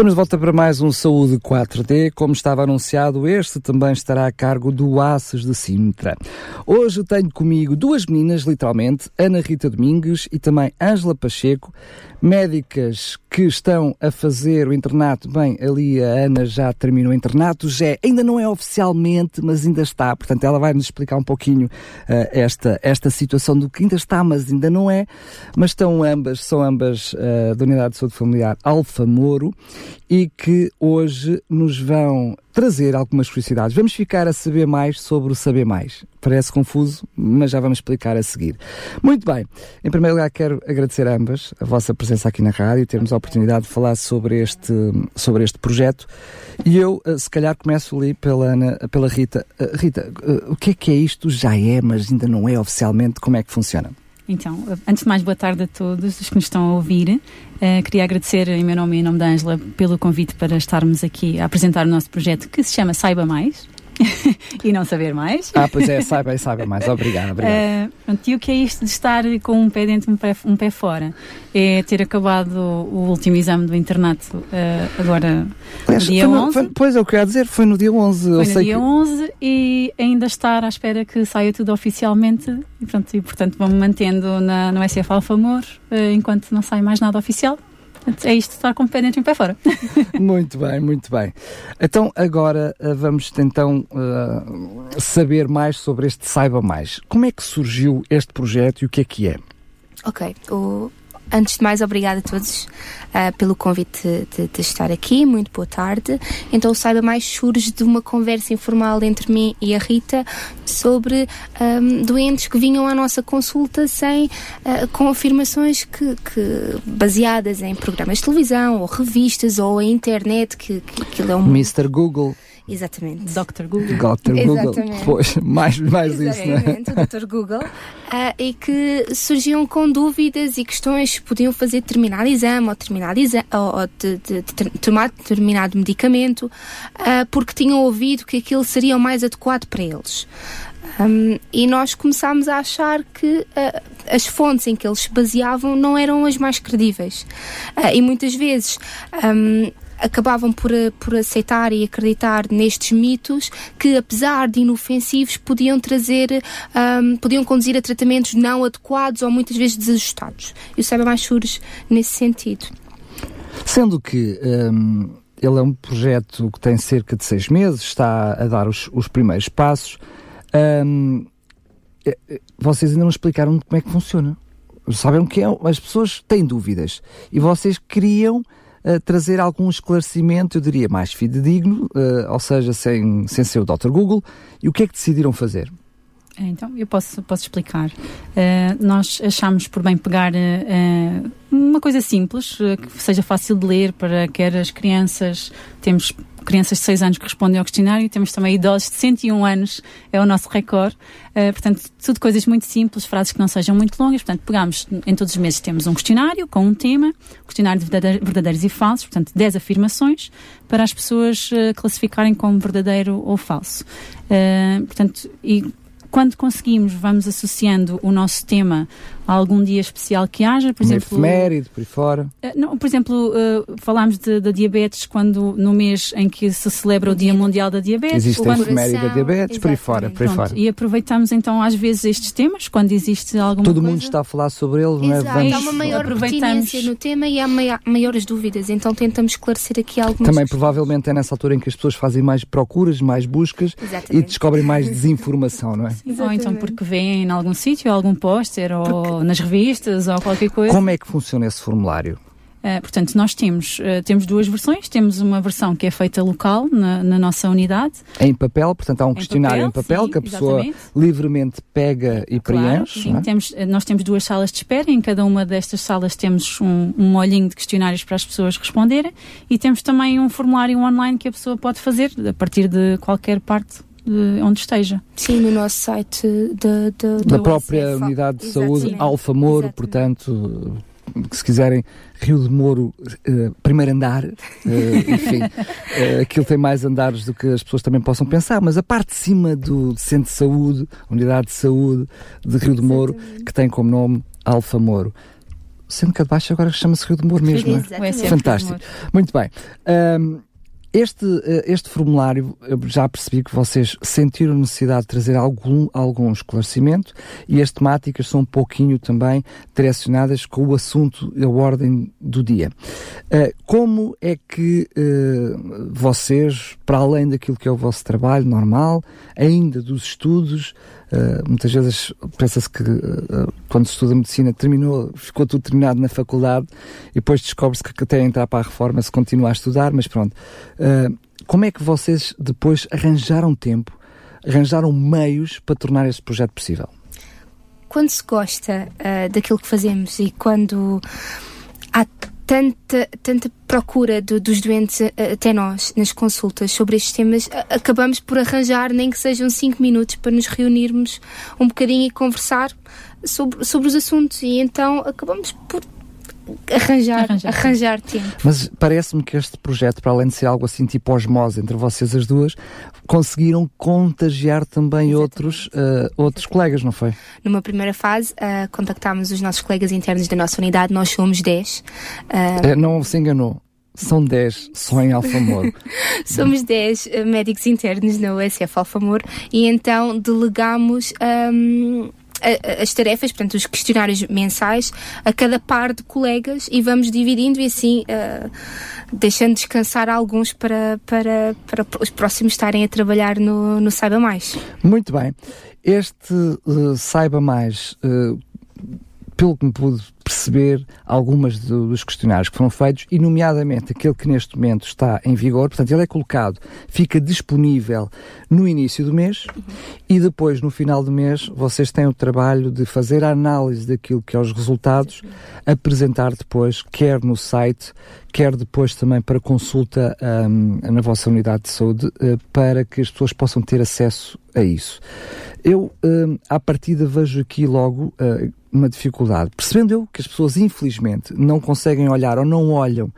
[0.00, 2.10] Estamos de volta para mais um Saúde 4D.
[2.14, 6.16] Como estava anunciado, este também estará a cargo do Aces de Sintra.
[6.66, 11.70] Hoje tenho comigo duas meninas, literalmente, Ana Rita Domingues e também Ângela Pacheco,
[12.22, 15.28] médicas que estão a fazer o internato.
[15.28, 19.82] Bem, ali a Ana já terminou o internato, já ainda não é oficialmente, mas ainda
[19.82, 20.14] está.
[20.14, 24.22] Portanto, ela vai nos explicar um pouquinho uh, esta, esta situação do que ainda está,
[24.22, 25.06] mas ainda não é.
[25.56, 29.54] Mas estão ambas, são ambas uh, da Unidade de Saúde Familiar Alfa Moro
[30.08, 33.74] e que hoje nos vão trazer algumas curiosidades.
[33.74, 36.04] Vamos ficar a saber mais sobre o saber mais.
[36.20, 38.56] Parece confuso, mas já vamos explicar a seguir.
[39.02, 39.46] Muito bem.
[39.82, 43.16] Em primeiro lugar, quero agradecer a ambas a vossa presença aqui na rádio, termos a
[43.16, 44.72] oportunidade de falar sobre este,
[45.14, 46.06] sobre este projeto.
[46.64, 49.46] E eu, eh, se calhar, começo ali pela, Ana, pela Rita.
[49.58, 51.30] Eh, Rita, eh, o que é que é isto?
[51.30, 53.20] Já é, mas ainda não é oficialmente.
[53.20, 53.90] Como é que funciona?
[54.30, 57.20] Então, antes de mais, boa tarde a todos os que nos estão a ouvir.
[57.56, 61.02] Uh, queria agradecer em meu nome e em nome da Ângela pelo convite para estarmos
[61.02, 63.68] aqui a apresentar o nosso projeto que se chama Saiba Mais.
[64.64, 65.52] e não saber mais.
[65.54, 66.86] Ah, pois é, saiba e saiba mais.
[66.88, 67.90] Obrigado, obrigado.
[68.08, 70.36] Uh, e o que é isto de estar com um pé dentro e um pé,
[70.44, 71.14] um pé fora?
[71.54, 75.46] É ter acabado o último exame do internato uh, agora
[75.86, 76.52] Aliás, no dia no, 11.
[76.52, 78.22] Foi, pois, eu queria dizer, foi no dia 11.
[78.22, 78.80] Foi eu no sei dia que...
[78.80, 83.74] 11 e ainda estar à espera que saia tudo oficialmente e, pronto, e portanto vamos
[83.74, 87.58] mantendo na, no SF Alfamor uh, enquanto não sai mais nada oficial
[88.24, 89.56] é isto, estar com o pé dentro e o pé fora.
[90.18, 91.32] muito bem, muito bem.
[91.80, 97.00] Então, agora uh, vamos então uh, saber mais sobre este Saiba Mais.
[97.08, 99.36] Como é que surgiu este projeto e o que é que é?
[100.04, 100.90] Ok, o,
[101.32, 105.24] antes de mais, obrigada a todos uh, pelo convite de, de, estar aqui.
[105.24, 106.20] Muito boa tarde.
[106.52, 110.24] Então, Saiba Mais surge de uma conversa informal entre mim e a Rita
[110.64, 111.28] sobre
[111.60, 117.74] um, doentes que vinham à nossa consulta sem, uh, com afirmações que, que, baseadas em
[117.74, 121.46] programas de televisão ou revistas ou a internet, que, que é um.
[121.46, 121.88] Mr.
[121.88, 122.34] Google.
[122.68, 123.24] Exatamente.
[123.24, 123.66] Dr.
[123.66, 124.16] Google.
[124.16, 124.32] Dr.
[124.44, 124.74] Google.
[125.04, 126.80] Pois, mais, mais isso, não é?
[126.80, 127.26] o Dr.
[127.26, 127.60] Google.
[127.60, 133.18] Uh, e que surgiam com dúvidas e questões se podiam fazer determinado exame ou, determinado
[133.18, 138.64] exame, ou, ou de, de, de, tomar determinado medicamento, uh, porque tinham ouvido que aquilo
[138.64, 140.26] seria o mais adequado para eles.
[140.98, 145.76] Um, e nós começámos a achar que uh, as fontes em que eles se baseavam
[145.76, 147.26] não eram as mais credíveis.
[147.76, 148.78] Uh, e muitas vezes
[149.24, 149.70] um,
[150.00, 156.42] acabavam por, eh, por aceitar e acreditar nestes mitos que, apesar de inofensivos, podiam trazer,
[156.74, 160.54] um, podiam conduzir a tratamentos não adequados ou muitas vezes desajustados.
[160.76, 162.66] E o Mais surge nesse sentido.
[163.64, 168.46] Sendo que um, ele é um projeto que tem cerca de seis meses, está a
[168.46, 169.98] dar os, os primeiros passos.
[170.54, 171.26] Um,
[172.04, 174.36] é, é, vocês ainda não explicaram como é que funciona.
[174.92, 175.46] Sabem o que é?
[175.64, 178.42] As pessoas têm dúvidas e vocês criam
[179.04, 183.88] trazer algum esclarecimento, eu diria, mais fidedigno, uh, ou seja, sem, sem ser o Dr.
[183.88, 184.22] Google.
[184.62, 185.70] E o que é que decidiram fazer?
[186.40, 187.90] É, então, eu posso, posso explicar.
[187.90, 193.66] Uh, nós achamos por bem pegar uh, uma coisa simples, uh, que seja fácil de
[193.66, 195.52] ler para quer as crianças,
[195.82, 196.12] temos
[196.44, 199.80] crianças de 6 anos que respondem ao questionário, temos também idosos de 101 anos,
[200.12, 200.96] é o nosso recorde.
[201.34, 204.22] portanto, tudo coisas muito simples, frases que não sejam muito longas.
[204.22, 207.12] Portanto, pegamos, em todos os meses temos um questionário com um tema,
[207.46, 210.30] questionário de verdadeiros e falsos, portanto, 10 afirmações,
[210.68, 213.84] para as pessoas classificarem como verdadeiro ou falso.
[214.86, 215.72] portanto, e
[216.10, 218.88] quando conseguimos, vamos associando o nosso tema
[219.32, 221.06] algum dia especial que haja, por um exemplo.
[221.06, 222.26] efeméride, por aí fora.
[222.42, 227.12] Uh, não, por exemplo, uh, falámos da diabetes quando no mês em que se celebra
[227.12, 228.16] o Dia Mundial da Diabetes.
[228.24, 230.52] Existe a efeméride da diabetes, por aí fora, por aí fora.
[230.54, 233.90] E aproveitamos então às vezes estes temas, quando existe alguma Todo coisa.
[233.90, 235.22] mundo está a falar sobre eles, não é?
[235.22, 235.52] Vamos...
[235.52, 237.46] Há uma maior pertinência no tema e há
[237.86, 240.50] maiores dúvidas, então tentamos esclarecer aqui algumas Também questões.
[240.50, 244.16] provavelmente é nessa altura em que as pessoas fazem mais procuras, mais buscas Exatamente.
[244.16, 245.94] e descobrem mais desinformação, não é?
[246.18, 250.74] Ou então porque vêm em algum sítio, algum póster ou nas revistas ou qualquer coisa.
[250.74, 252.18] Como é que funciona esse formulário?
[252.60, 254.86] Uh, portanto, nós temos, uh, temos duas versões.
[254.86, 257.94] Temos uma versão que é feita local, na, na nossa unidade.
[258.20, 260.78] Em papel, portanto, há um em questionário papel, em papel sim, que a pessoa exatamente.
[260.94, 263.02] livremente pega e claro, preenche.
[263.02, 263.20] Sim, é?
[263.22, 264.90] temos, nós temos duas salas de espera.
[264.90, 269.12] Em cada uma destas salas temos um, um molhinho de questionários para as pessoas responderem.
[269.48, 273.40] E temos também um formulário online que a pessoa pode fazer a partir de qualquer
[273.40, 275.00] parte de onde esteja.
[275.14, 280.76] Sim, no nosso site de, de, da própria unidade de saúde Alfa Moro, portanto
[281.32, 281.84] se quiserem,
[282.20, 282.94] Rio de Moro,
[283.28, 284.30] uh, primeiro andar, uh,
[285.08, 288.82] enfim, uh, aquilo tem mais andares do que as pessoas também possam pensar, mas a
[288.82, 292.08] parte de cima do Centro de Saúde, Unidade de Saúde
[292.44, 293.14] de Rio de Moro,
[293.44, 295.12] que tem como nome Alfa Moro.
[295.88, 298.12] Sendo que a de baixo agora chama-se Rio de Moro mesmo, não é?
[298.12, 298.78] Fantástico.
[299.12, 299.50] Muito bem.
[300.20, 300.38] Um,
[300.92, 306.32] este, eh, este formulário, eu já percebi que vocês sentiram necessidade de trazer algum, algum
[306.32, 307.14] esclarecimento
[307.48, 309.44] e as temáticas são um pouquinho também
[309.74, 312.70] direcionadas com o assunto e a ordem do dia.
[313.26, 319.02] Uh, como é que uh, vocês, para além daquilo que é o vosso trabalho normal,
[319.36, 320.74] ainda dos estudos,
[321.12, 326.08] Uh, muitas vezes pensa-se que uh, quando se estuda medicina terminou, ficou tudo terminado na
[326.08, 326.68] faculdade
[327.10, 330.34] e depois descobre-se que até entrar para a reforma se continua a estudar, mas pronto.
[330.78, 333.98] Uh, como é que vocês depois arranjaram tempo,
[334.46, 336.88] arranjaram meios para tornar este projeto possível?
[337.88, 338.88] Quando se gosta
[339.32, 341.00] daquilo que fazemos e quando
[341.92, 342.06] há
[342.50, 345.00] tanta, tanta procura do, dos doentes
[345.32, 350.16] até nós nas consultas sobre estes temas, acabamos por arranjar nem que sejam cinco minutos
[350.16, 351.20] para nos reunirmos
[351.60, 352.72] um bocadinho e conversar
[353.24, 354.42] sobre, sobre os assuntos.
[354.42, 355.80] E então acabamos por
[356.70, 358.26] arranjar, arranjar, arranjar tempo.
[358.44, 362.14] Mas parece-me que este projeto, para além de ser algo assim tipo osmose entre vocês
[362.14, 362.54] as duas,
[363.06, 367.12] conseguiram contagiar também outros, uh, outros colegas, não foi?
[367.44, 371.84] Numa primeira fase, uh, contactámos os nossos colegas internos da nossa unidade, nós somos 10.
[372.28, 372.76] Uh...
[372.76, 373.60] não se enganou.
[373.94, 375.72] São 10 só em Alfamor.
[376.24, 379.20] Somos 10 médicos internos na USF Alfamor
[379.52, 381.12] e então delegamos
[381.52, 382.10] um,
[382.80, 384.92] as tarefas, portanto, os questionários mensais
[385.24, 388.50] a cada par de colegas e vamos dividindo e assim uh,
[389.12, 394.56] deixando descansar alguns para, para, para os próximos estarem a trabalhar no, no Saiba Mais.
[394.82, 395.34] Muito bem.
[395.82, 398.38] Este uh, Saiba Mais, uh,
[399.40, 404.12] pelo que me pude perceber algumas do, dos questionários que foram feitos, e nomeadamente aquele
[404.12, 408.10] que neste momento está em vigor, portanto, ele é colocado, fica disponível
[408.50, 409.62] no início do mês uhum.
[410.10, 414.20] e depois, no final do mês, vocês têm o trabalho de fazer a análise daquilo
[414.20, 415.22] que é os resultados,
[415.64, 417.94] apresentar depois, quer no site,
[418.30, 423.10] quer depois também para consulta um, na vossa unidade de saúde, uh, para que as
[423.10, 425.00] pessoas possam ter acesso a isso.
[425.64, 429.50] Eu, um, à partida, vejo aqui logo uh, uma dificuldade.
[429.56, 433.12] Percebendo eu que as pessoas, infelizmente, não conseguem olhar ou não olham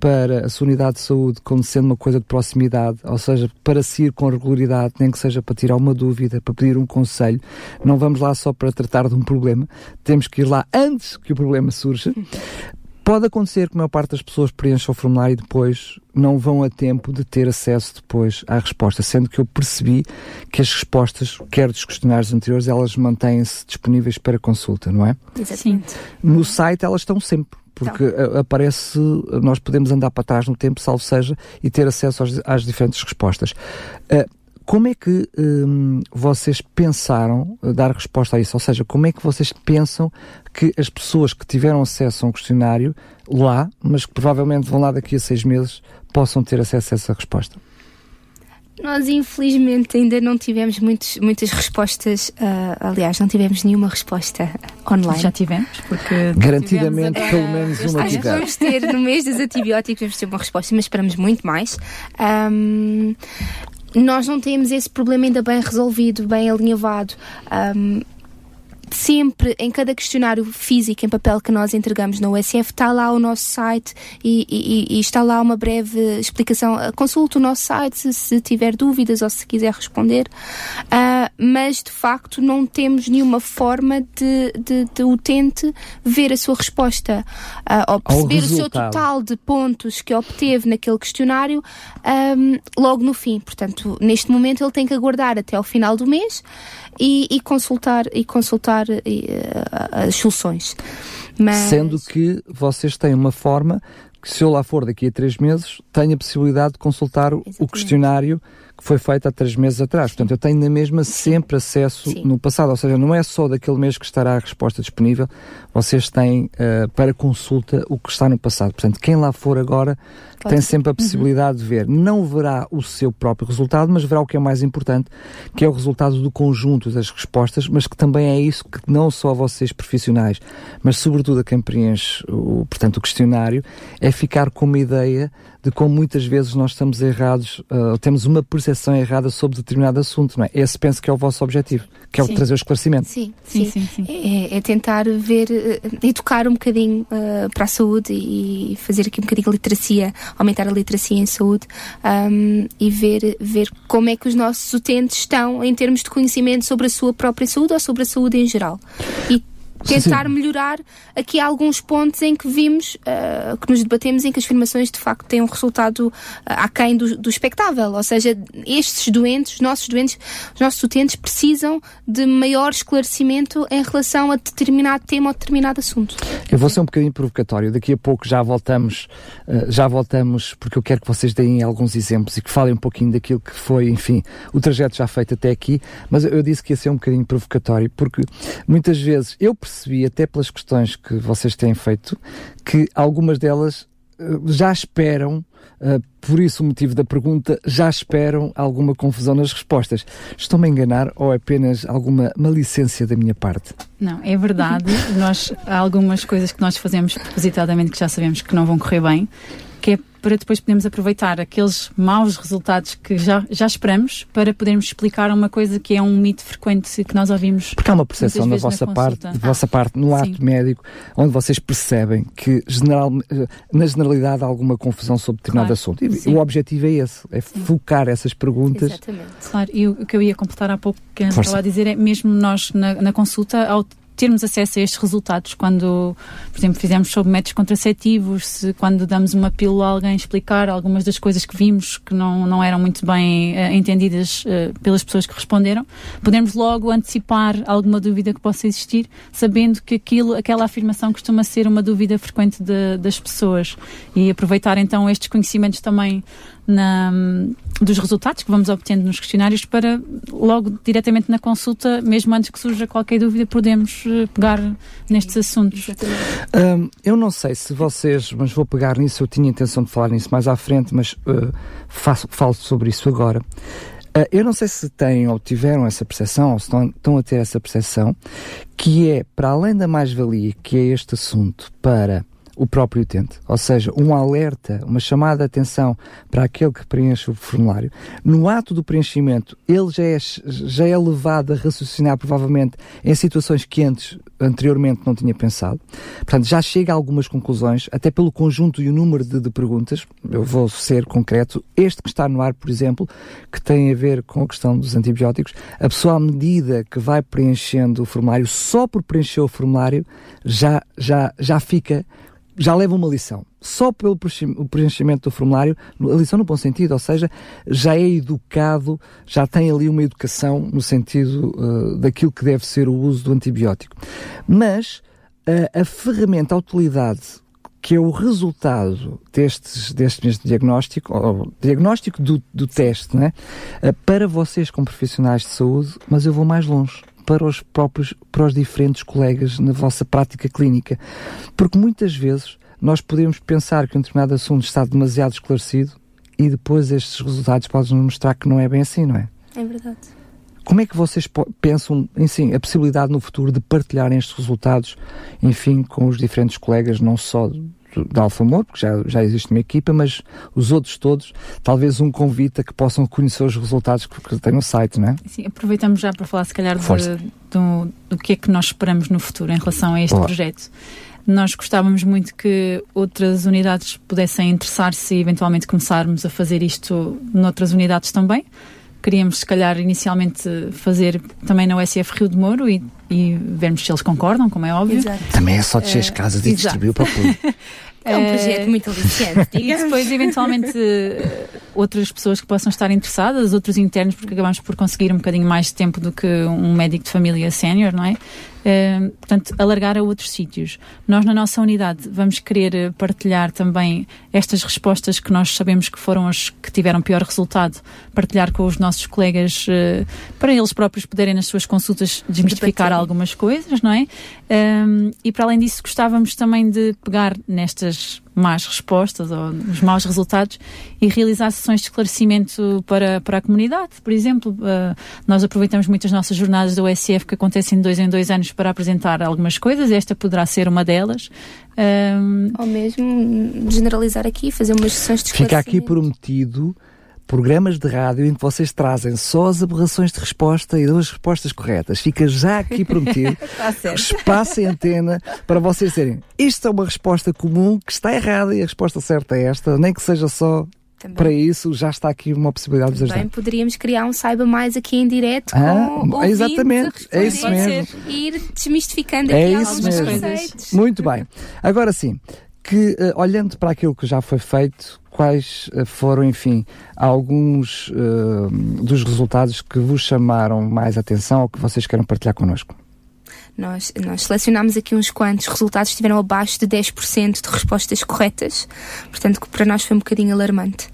[0.00, 3.82] para a sua unidade de saúde como sendo uma coisa de proximidade, ou seja, para
[3.82, 7.40] se ir com regularidade, nem que seja para tirar uma dúvida, para pedir um conselho.
[7.84, 9.66] Não vamos lá só para tratar de um problema,
[10.02, 12.12] temos que ir lá antes que o problema surja.
[13.04, 16.62] Pode acontecer que a maior parte das pessoas preencha o formulário e depois não vão
[16.62, 20.02] a tempo de ter acesso depois à resposta, sendo que eu percebi
[20.50, 25.14] que as respostas, quer dos questionários anteriores, elas mantêm-se disponíveis para consulta, não é?
[25.38, 25.94] Exatamente.
[26.22, 28.38] No site elas estão sempre porque então.
[28.38, 28.98] aparece,
[29.42, 33.02] nós podemos andar para trás no tempo, salvo seja, e ter acesso às, às diferentes
[33.02, 33.52] respostas.
[34.10, 34.30] Uh,
[34.64, 38.56] como é que hum, vocês pensaram dar resposta a isso?
[38.56, 40.10] Ou seja, como é que vocês pensam
[40.52, 42.94] que as pessoas que tiveram acesso a um questionário
[43.28, 45.82] lá, mas que provavelmente vão lá daqui a seis meses,
[46.12, 47.58] possam ter acesso a essa resposta?
[48.82, 52.30] Nós, infelizmente, ainda não tivemos muitos, muitas respostas.
[52.30, 54.50] Uh, aliás, não tivemos nenhuma resposta
[54.90, 55.22] online.
[55.22, 56.32] Já tivemos, porque.
[56.36, 60.26] Garantidamente, tivemos, pelo menos uma Acho que vamos ter, no mês dos antibióticos, vamos ter
[60.26, 61.78] uma resposta, mas esperamos muito mais.
[62.18, 63.14] Um,
[63.94, 67.14] nós não temos esse problema ainda bem resolvido, bem alinhavado.
[67.76, 68.02] Um,
[68.94, 73.18] sempre, em cada questionário físico em papel que nós entregamos na USF, está lá o
[73.18, 76.76] nosso site e, e, e está lá uma breve explicação.
[76.94, 80.26] Consulte o nosso site se, se tiver dúvidas ou se quiser responder,
[80.84, 85.74] uh, mas de facto não temos nenhuma forma de, de, de utente
[86.04, 87.24] ver a sua resposta
[87.60, 91.62] uh, ou perceber o seu total de pontos que obteve naquele questionário
[92.36, 93.40] um, logo no fim.
[93.40, 96.42] Portanto, neste momento ele tem que aguardar até ao final do mês
[96.98, 100.76] e, e consultar e consultar e, uh, as soluções.
[101.38, 101.56] Mas...
[101.68, 103.80] Sendo que vocês têm uma forma
[104.22, 107.62] que se eu lá for daqui a três meses, tenho a possibilidade de consultar Exatamente.
[107.62, 110.12] o questionário que foi feito há três meses atrás.
[110.12, 112.22] Portanto, eu tenho na mesma sempre acesso Sim.
[112.22, 112.68] no passado.
[112.68, 115.26] Ou seja, não é só daquele mês que estará a resposta disponível,
[115.72, 118.72] vocês têm uh, para consulta o que está no passado.
[118.72, 119.96] Portanto, quem lá for agora
[120.38, 120.54] Pode.
[120.54, 120.96] tem sempre a uhum.
[120.96, 121.64] possibilidade uhum.
[121.64, 121.88] de ver.
[121.88, 125.10] Não verá o seu próprio resultado, mas verá o que é mais importante,
[125.56, 129.10] que é o resultado do conjunto das respostas, mas que também é isso que não
[129.10, 130.38] só vocês profissionais,
[130.82, 133.64] mas sobretudo a quem preenche o, portanto, o questionário,
[133.98, 138.42] é ficar com uma ideia de como muitas vezes nós estamos errados, uh, temos uma
[138.42, 140.50] percepção percepção errada sobre determinado assunto, não é?
[140.52, 143.08] Esse penso que é o vosso objetivo, que é o trazer o esclarecimento.
[143.08, 143.70] Sim, sim.
[143.70, 144.48] sim, sim, sim.
[144.52, 149.20] É, é, tentar ver, uh, educar um bocadinho uh, para a saúde e fazer aqui
[149.20, 151.66] um bocadinho a literacia, aumentar a literacia em saúde
[152.04, 156.64] um, e ver, ver como é que os nossos utentes estão em termos de conhecimento
[156.64, 158.78] sobre a sua própria saúde ou sobre a saúde em geral.
[159.30, 159.42] E
[159.84, 160.32] tentar sim.
[160.32, 160.80] melhorar
[161.14, 164.98] aqui alguns pontos em que vimos, uh, que nos debatemos, em que as afirmações de
[164.98, 166.12] facto têm um resultado uh,
[166.46, 167.92] aquém do, do expectável.
[167.92, 168.36] Ou seja,
[168.66, 170.18] estes doentes, os nossos doentes,
[170.54, 176.16] os nossos utentes precisam de maior esclarecimento em relação a determinado tema ou determinado assunto.
[176.50, 177.70] Eu vou ser um bocadinho provocatório.
[177.70, 179.08] Daqui a pouco já voltamos,
[179.46, 182.78] uh, já voltamos, porque eu quero que vocês deem alguns exemplos e que falem um
[182.78, 184.22] pouquinho daquilo que foi, enfim,
[184.52, 185.80] o trajeto já feito até aqui.
[186.08, 188.22] Mas eu disse que ia ser um bocadinho provocatório, porque
[188.66, 192.18] muitas vezes eu percebo percebi, até pelas questões que vocês têm feito,
[192.64, 193.82] que algumas delas
[194.18, 195.44] uh, já esperam,
[195.80, 200.06] uh, por isso o motivo da pergunta, já esperam alguma confusão nas respostas.
[200.38, 203.74] Estou-me a enganar ou é apenas alguma malicência da minha parte?
[203.98, 204.86] Não, é verdade.
[205.18, 209.00] nós, há algumas coisas que nós fazemos propositadamente que já sabemos que não vão correr
[209.00, 209.28] bem,
[209.84, 214.86] que é para depois podermos aproveitar aqueles maus resultados que já, já esperamos para podermos
[214.86, 217.74] explicar uma coisa que é um mito frequente que nós ouvimos.
[217.74, 220.82] Porque há uma percepção da vossa parte, da vossa parte no ato médico,
[221.14, 223.12] onde vocês percebem que general,
[223.70, 226.02] na generalidade há alguma confusão sobre determinado claro, assunto.
[226.02, 226.34] E sim.
[226.34, 227.60] o objetivo é esse, é sim.
[227.60, 228.92] focar essas perguntas.
[228.92, 229.26] Exatamente.
[229.50, 232.32] Claro, e o que eu ia completar há pouco que estava a dizer é mesmo
[232.32, 233.84] nós na, na consulta, ao
[234.16, 235.54] termos acesso a estes resultados.
[235.54, 236.16] Quando,
[236.52, 241.04] por exemplo, fizemos sobre métodos contraceptivos, se, quando damos uma pílula a alguém explicar algumas
[241.04, 245.26] das coisas que vimos que não, não eram muito bem uh, entendidas uh, pelas pessoas
[245.26, 245.86] que responderam,
[246.22, 251.66] podemos logo antecipar alguma dúvida que possa existir, sabendo que aquilo, aquela afirmação costuma ser
[251.66, 253.76] uma dúvida frequente de, das pessoas.
[254.14, 256.22] E aproveitar então estes conhecimentos também
[256.66, 257.12] na,
[257.80, 262.58] dos resultados que vamos obtendo nos questionários para logo diretamente na consulta, mesmo antes que
[262.58, 264.60] surja qualquer dúvida, podemos eh, pegar
[265.08, 265.88] nestes assuntos.
[266.54, 270.08] Um, eu não sei se vocês, mas vou pegar nisso, eu tinha intenção de falar
[270.08, 271.52] nisso mais à frente, mas uh,
[271.88, 273.40] faço, falo sobre isso agora.
[274.16, 277.22] Uh, eu não sei se têm ou tiveram essa percepção, ou se estão, estão a
[277.22, 278.16] ter essa percepção,
[278.76, 282.24] que é, para além da mais-valia que é este assunto para
[282.56, 285.96] o próprio utente, ou seja, um alerta, uma chamada de atenção
[286.30, 287.90] para aquele que preenche o formulário.
[288.24, 293.64] No ato do preenchimento, ele já é, já é levado a raciocinar provavelmente em situações
[293.64, 295.80] que antes, anteriormente não tinha pensado.
[296.16, 300.06] Portanto, já chega a algumas conclusões, até pelo conjunto e o número de, de perguntas.
[300.30, 301.64] Eu vou ser concreto.
[301.76, 303.08] Este que está no ar, por exemplo,
[303.50, 307.22] que tem a ver com a questão dos antibióticos, a pessoa à medida que vai
[307.22, 310.04] preenchendo o formulário, só por preencher o formulário,
[310.44, 312.04] já, já, já fica
[312.56, 313.44] já leva uma lição.
[313.60, 317.30] Só pelo preenchimento do formulário, a lição no bom sentido, ou seja,
[317.66, 322.88] já é educado, já tem ali uma educação no sentido uh, daquilo que deve ser
[322.88, 323.96] o uso do antibiótico.
[324.46, 325.02] Mas
[325.48, 327.42] uh, a ferramenta, a utilidade
[327.80, 333.30] que é o resultado destes, deste diagnóstico, ou diagnóstico do, do teste, né?
[333.82, 338.14] Uh, para vocês como profissionais de saúde, mas eu vou mais longe para os próprios,
[338.30, 340.98] para os diferentes colegas na vossa prática clínica.
[341.56, 345.92] Porque muitas vezes nós podemos pensar que um determinado assunto está demasiado esclarecido
[346.38, 349.28] e depois estes resultados podem nos mostrar que não é bem assim, não é?
[349.56, 349.96] É verdade.
[350.64, 351.28] Como é que vocês
[351.60, 354.96] pensam, enfim, a possibilidade no futuro de partilharem estes resultados,
[355.42, 357.50] enfim, com os diferentes colegas, não só
[358.12, 360.22] da Alfamor, porque já, já existe uma equipa, mas
[360.54, 361.32] os outros todos,
[361.62, 365.08] talvez um convite a que possam conhecer os resultados que, que tem no site, não
[365.08, 365.16] é?
[365.26, 369.08] Sim, aproveitamos já para falar, se calhar, de, do, do que é que nós esperamos
[369.08, 370.24] no futuro em relação a este Olá.
[370.26, 370.70] projeto.
[371.26, 377.72] Nós gostávamos muito que outras unidades pudessem interessar-se e eventualmente começarmos a fazer isto noutras
[377.72, 378.44] unidades também
[379.04, 383.92] queríamos, se calhar, inicialmente fazer também na USF Rio de Moro e, e vermos se
[383.92, 384.96] eles concordam, como é óbvio.
[384.96, 385.22] Exato.
[385.30, 387.54] Também é só descer as casas e distribuir para o público.
[388.06, 389.48] É um projeto muito aliciante.
[389.56, 390.78] E depois, eventualmente,
[391.74, 395.68] outras pessoas que possam estar interessadas, outros internos, porque acabamos por conseguir um bocadinho mais
[395.68, 398.14] de tempo do que um médico de família sénior, não é?
[398.64, 400.78] Uh, portanto, alargar a outros sítios.
[401.06, 405.98] Nós, na nossa unidade, vamos querer eh, partilhar também estas respostas que nós sabemos que
[405.98, 407.82] foram as que tiveram pior resultado,
[408.14, 410.06] partilhar com os nossos colegas uh,
[410.38, 414.06] para eles próprios poderem, nas suas consultas, desmistificar algumas coisas, não é?
[414.50, 420.04] Um, e para além disso, gostávamos também de pegar nestas más respostas ou os maus
[420.04, 420.58] resultados
[421.00, 424.00] e realizar sessões de esclarecimento para, para a comunidade.
[424.02, 428.08] Por exemplo, uh, nós aproveitamos muitas nossas jornadas da USF que acontecem de dois em
[428.08, 431.30] dois anos para apresentar algumas coisas, esta poderá ser uma delas.
[431.78, 432.52] Um...
[432.58, 435.66] Ou mesmo generalizar aqui, fazer umas sessões de esclarecimento.
[435.66, 436.74] Fica aqui prometido
[437.26, 441.10] programas de rádio em que vocês trazem só as aberrações de resposta e dão as
[441.10, 442.00] respostas corretas.
[442.00, 446.20] Fica já aqui prometido Tá espaço em antena para vocês terem.
[446.38, 449.92] Isto é uma resposta comum que está errada e a resposta certa é esta, nem
[449.92, 450.66] que seja só
[450.98, 451.16] Também.
[451.16, 453.26] para isso, já está aqui uma possibilidade de ajudar.
[453.28, 457.98] poderíamos criar um saiba mais aqui em direto Ah, com ouvintes exatamente, é isso mesmo.
[458.06, 460.72] E ir desmistificando É aqui algumas conceitos.
[460.72, 461.26] Muito bem.
[461.62, 462.18] Agora sim,
[462.64, 466.64] que eh, olhando para aquilo que já foi feito, quais eh, foram, enfim,
[466.96, 472.74] alguns eh, dos resultados que vos chamaram mais atenção ou que vocês querem partilhar connosco?
[473.56, 478.66] Nós, nós selecionámos aqui uns quantos resultados que estiveram abaixo de 10% de respostas corretas,
[479.10, 480.88] portanto, que para nós foi um bocadinho alarmante.